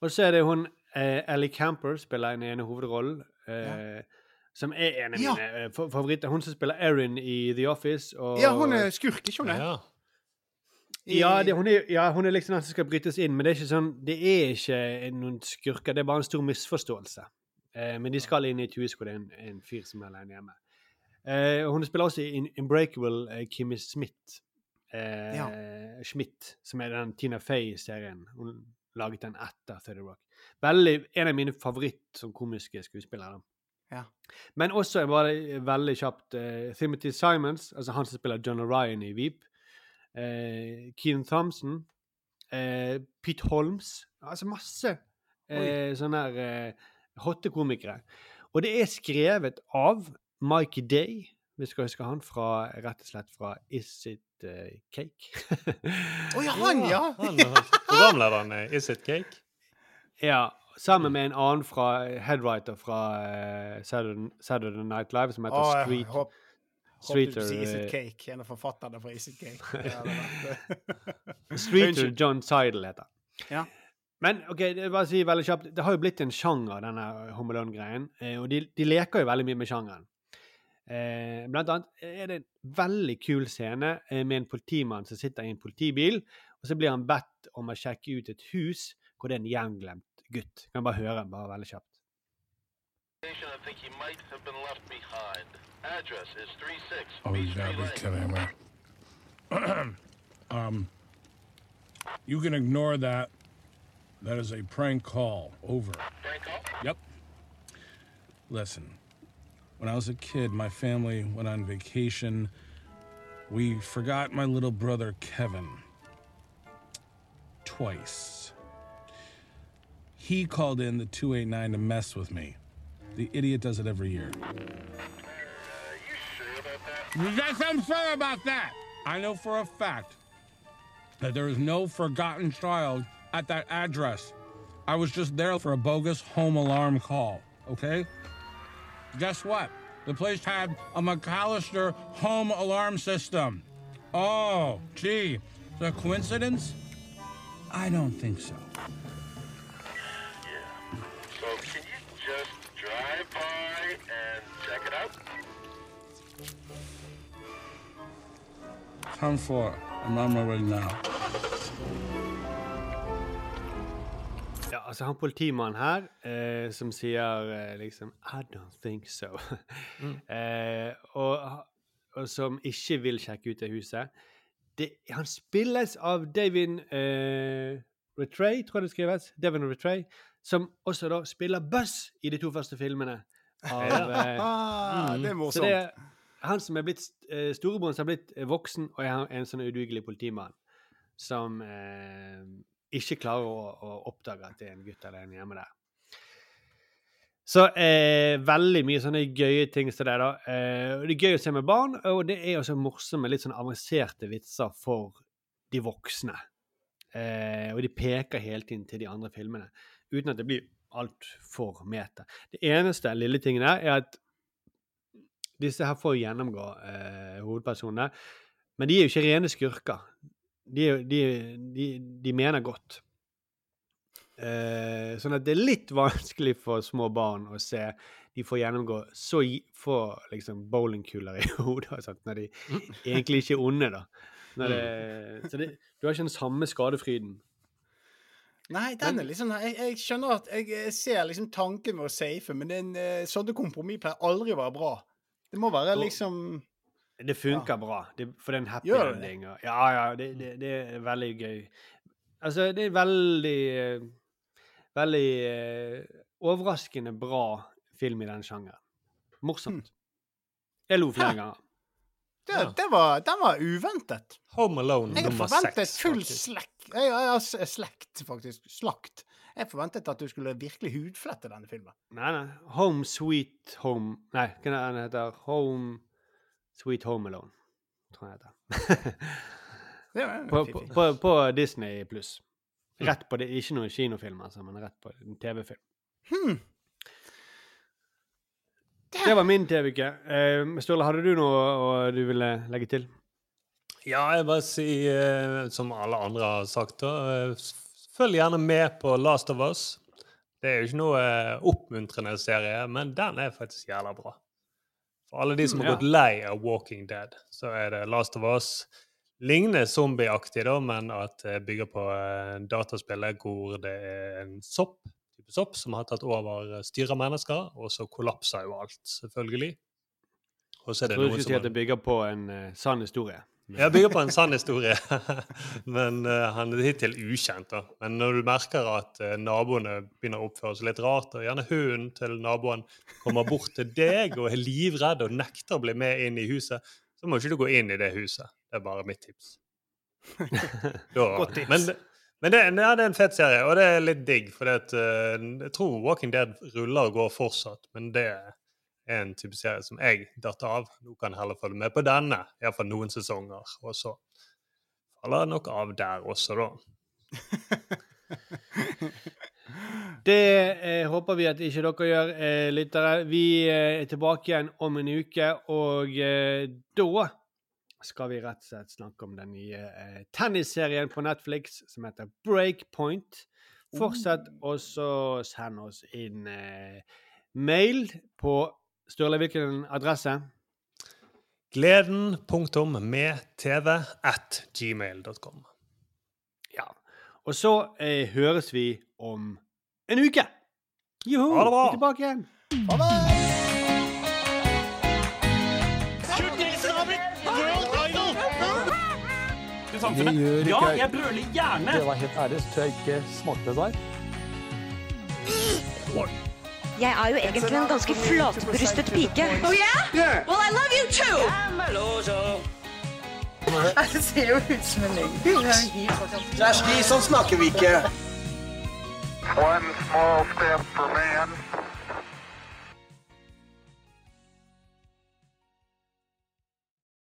[0.00, 0.66] Og så er det hun
[0.96, 3.22] eh, Ellie Camper spiller den ene hovedrollen.
[3.48, 4.02] Eh,
[4.56, 5.34] Som er en av Ja.
[5.36, 6.28] mine eh, favoritter.
[6.32, 8.14] Hun som spiller Erin i The Office.
[8.18, 9.52] Og, Ja, hun er skurk, ikke hun?
[9.52, 9.76] Ja.
[11.06, 13.52] Ja, det, hun, er, ja, hun er liksom den som skal brytes inn, men det
[13.52, 15.94] er ikke sånn, det er ikke noen skurker.
[15.94, 17.26] Det er bare en stor misforståelse.
[17.76, 20.02] Eh, men de skal inn i et hus hvor det er en, en fyr som
[20.02, 20.56] er alene hjemme.
[21.26, 24.40] Eh, hun spiller også i In- Unbreakable eh, Kimmy Smith.
[24.94, 28.24] Eh, Schmidt, som er den Tina Fey-serien.
[28.34, 28.64] Hun
[28.96, 30.18] laget den etter 30 Rock.
[30.62, 33.36] Veldig, en av mine favoritt som komiske skuespillere.
[33.36, 33.40] da.
[33.92, 34.04] Ja.
[34.58, 39.12] Men også bare veldig kjapt uh, Timothy Simons, altså han som spiller John O'Ryan i
[39.16, 39.44] Veep.
[40.16, 41.84] Uh, Keen Thompson.
[42.52, 44.06] Uh, Pete Holmes.
[44.22, 44.96] Altså masse
[45.50, 46.86] uh, sånne her eh,
[47.24, 48.00] hotte komikere.
[48.54, 50.06] Og det er skrevet av
[50.44, 51.24] Mikey Day,
[51.56, 55.32] vi skal huske han fra rett og slett fra Is It eh, Cake?
[56.36, 57.02] Å ja, han, ja!
[57.20, 57.54] Han er
[57.86, 59.40] programlederen i Is It Cake?
[60.22, 65.62] Ja, sammen med en annen fra headwriter fra uh, Saturday, Saturday Night Live som heter
[65.62, 66.10] oh, jeg Street.
[66.12, 66.42] håp-
[66.96, 68.32] Håper du Streeter, sier Cake.
[68.32, 69.60] En av forfatterne fra Is It Cake.
[69.96, 73.04] Hadde Streeter John Seidel heter
[73.52, 73.66] Ja.
[74.24, 77.04] Men ok, det, er bare si veldig kjapt, det har jo blitt en sjanger, denne
[77.36, 78.06] Home Alone-greien.
[78.24, 80.06] Eh, og de, de leker jo veldig mye med sjangeren.
[80.88, 82.46] Eh, blant annet er det en
[82.78, 86.22] veldig kul scene eh, med en politimann som sitter i en politibil,
[86.62, 89.50] og så blir han bedt om å sjekke ut et hus hvor det er en
[89.52, 90.66] gjenglemt gutt.
[90.74, 91.92] Kan bare høre, bare veldig kjapt.
[93.26, 93.28] I
[93.64, 95.46] think he might have been left behind.
[95.82, 99.96] Address is 36 Oh, you gotta be kidding me.
[100.50, 100.88] um,
[102.26, 103.30] you can ignore that.
[104.22, 105.52] That is a prank call.
[105.66, 105.92] Over.
[105.92, 106.60] Prank call?
[106.84, 106.96] Yep.
[108.50, 108.88] Listen,
[109.78, 112.48] when I was a kid, my family went on vacation.
[113.50, 115.68] We forgot my little brother Kevin.
[117.64, 118.52] Twice.
[120.26, 122.56] He called in the 289 to mess with me.
[123.14, 124.32] The idiot does it every year.
[127.14, 128.72] Yes, I'm sure about that.
[129.06, 130.14] I know for a fact
[131.20, 134.32] that there is no forgotten child at that address.
[134.88, 138.04] I was just there for a bogus home alarm call, okay?
[139.20, 139.70] Guess what?
[140.06, 143.62] The place had a McAllister home alarm system.
[144.12, 145.38] Oh, gee,
[145.78, 146.72] the coincidence?
[147.70, 148.56] I don't think so.
[151.46, 153.82] So can you just drive by
[154.20, 155.12] and check it out?
[159.20, 159.74] Come for
[160.04, 160.90] I'm on my way now.
[164.72, 169.26] Ja, altså han politimannen her eh, som sier eh, liksom I don't think so.
[170.36, 171.64] eh, og,
[172.12, 174.08] og som ikke vil sjekke ut det huset.
[174.78, 177.78] Det, han spilles av Davin eh,
[178.18, 179.32] Retray, tror jeg det skrives.
[179.42, 180.02] Devin Rattray,
[180.46, 183.16] som også da spiller Buzz i de to første filmene.
[183.66, 185.58] Av, eh, Ah, det er morsomt.
[185.58, 185.90] Så det er
[186.46, 189.64] han som er blitt eh, Storebroren som er blitt eh, voksen og er en sånn
[189.64, 190.54] udugelig politimann
[191.18, 192.44] som eh,
[192.94, 195.72] ikke klarer å, å oppdage at det er en gutt eller en hjemme der.
[197.46, 200.32] Så eh, veldig mye sånne gøye ting som det, da.
[200.50, 203.54] Eh, det er gøy å se med barn, og det er også morsomme, litt sånn
[203.54, 205.22] avanserte vitser for
[205.72, 206.34] de voksne.
[207.14, 209.70] Eh, og de peker hele tiden til de andre filmene,
[210.12, 212.26] uten at det blir altfor meta.
[212.52, 214.20] Det eneste lille tingen her er at
[215.60, 218.10] disse her får gjennomgå eh, hovedpersonene,
[218.76, 220.04] men de er jo ikke rene skurker.
[220.66, 221.20] De, de,
[221.72, 221.86] de,
[222.24, 223.00] de mener godt.
[224.36, 227.86] Eh, sånn at det er litt vanskelig for små barn å se
[228.36, 229.40] de får gjennomgå så
[229.72, 229.98] få
[230.28, 232.20] liksom bowlingkuler i hodet sant?
[232.28, 232.48] når de
[233.06, 234.02] egentlig ikke er onde, da.
[234.60, 234.82] Når det,
[235.50, 237.38] så det, du har ikke den samme skadefryden.
[238.74, 242.12] Nei, den er liksom Jeg, jeg skjønner at jeg, jeg ser liksom tanken med å
[242.12, 244.94] safe, men en uh, sånne kompromiss pleier aldri å være bra.
[245.52, 246.38] Det må være liksom
[247.16, 249.18] Det funker bra, det, for det er en happy Gjør det det?
[249.20, 249.44] ending.
[249.52, 251.60] Og, ja, ja, det, det, det er veldig gøy.
[252.46, 254.08] Altså, det er veldig eh,
[254.96, 257.44] Veldig uh, overraskende bra
[258.00, 258.80] film i den sjangeren.
[259.44, 259.90] Morsomt.
[260.88, 261.58] Jeg lo flere ganger.
[262.48, 264.38] det, det var, Den var uventet.
[264.56, 266.75] Home Alone Jeg forventet full slekk.
[266.94, 268.66] Jeg, jeg, slekt, faktisk.
[268.70, 269.24] Slakt.
[269.56, 271.94] Jeg forventet at du skulle virkelig hudflette denne filmen.
[272.14, 272.46] Nei, nei.
[272.76, 275.38] Home Sweet Home Nei, hva er den heter?
[275.48, 275.98] Home
[276.76, 277.52] Sweet Home Alone,
[278.14, 279.36] tror jeg den heter.
[280.48, 282.38] På, på, på, på Disney pluss.
[283.04, 285.82] Rett på det, Ikke noen kinofilm, altså, men rett på en TV-film.
[286.30, 286.56] Hmm.
[289.16, 290.08] Det var min TV-uke.
[290.24, 293.04] Uh, Sturle, hadde du noe du ville legge til?
[294.06, 297.12] Ja, jeg bare sier, eh, som alle andre har sagt, da,
[297.50, 297.62] eh,
[298.14, 299.98] følg gjerne med på Last of Us.
[300.62, 304.36] Det er jo ikke noe eh, oppmuntrende serie, men den er faktisk jævla bra.
[305.26, 308.46] For alle de som har gått lei av Walking Dead, så er det Last of
[308.46, 308.68] Us.
[309.42, 312.06] Ligner zombieaktig, da, men at det bygger på
[312.70, 315.00] dataspillet hvor det er en sopp,
[315.34, 319.74] type sopp som har tatt over styret av mennesker, og så kollapser jo alt, selvfølgelig.
[320.86, 323.02] Og så er det Jeg tror skulle si at det bygger på en uh, sann
[323.02, 323.42] historie.
[323.74, 324.94] Jeg bygger på en sann historie,
[325.96, 327.72] men uh, han er hittil ukjent.
[327.72, 327.82] da.
[328.02, 331.66] Men når du merker at uh, naboene begynner å oppføre seg litt rart, og gjerne
[331.70, 332.84] hunden til naboen
[333.24, 336.94] kommer bort til deg og er livredd og nekter å bli med inn i huset,
[337.18, 338.46] så må ikke du gå inn i det huset.
[338.70, 339.56] Det er bare mitt tips.
[341.16, 341.70] Da, Godt tips.
[341.72, 341.88] Men,
[342.44, 344.78] men det, ja, det er en fet serie, og det er litt digg, for uh,
[344.78, 348.54] eh, jeg tror Walking Dead ruller og går fortsatt, men det er
[349.06, 350.88] en type serie som jeg datt av.
[351.04, 353.76] Nå kan jeg heller følge med på denne, iallfall noen sesonger.
[353.82, 354.14] Og så
[355.20, 356.68] faller jeg nok av der også, da.
[360.26, 363.10] Det eh, håper vi at ikke dere gjør, eh, lyttere.
[363.30, 366.66] Vi eh, er tilbake igjen om en uke, og eh,
[366.98, 367.26] da
[368.06, 372.30] skal vi rett og slett snakke om den nye eh, tennisserien på Netflix som heter
[372.46, 373.44] Breakpoint.
[373.96, 375.08] Fortsett også
[375.46, 376.98] send oss inn eh,
[377.54, 378.58] mail på
[379.08, 380.40] Sturle, hvilken adresse?
[381.74, 383.88] Gleden punktum med tv
[384.24, 385.64] at gmail.com.
[386.74, 386.88] Ja.
[387.44, 389.58] Og så eh, høres vi om
[390.08, 390.46] en uke.
[391.26, 391.54] Joho!
[391.54, 391.82] Ha det bra.
[391.82, 392.46] Vi er tilbake igjen.
[400.66, 401.92] Ja, jeg brøler gjerne!
[401.92, 404.15] Det var helt ærlig, så jeg ikke smakte det der.
[407.00, 409.44] Jeg er jo egentlig en ganske flatbrystet pike.
[409.64, 410.46] Oh yeah?
[410.48, 411.38] Well, I love you too!
[414.12, 415.30] Det ser jo ut som en løgn.
[415.44, 416.10] Det er slik,
[416.56, 417.92] Kjersti, sånn snakker vi ikke.
[419.58, 421.52] One small step for man,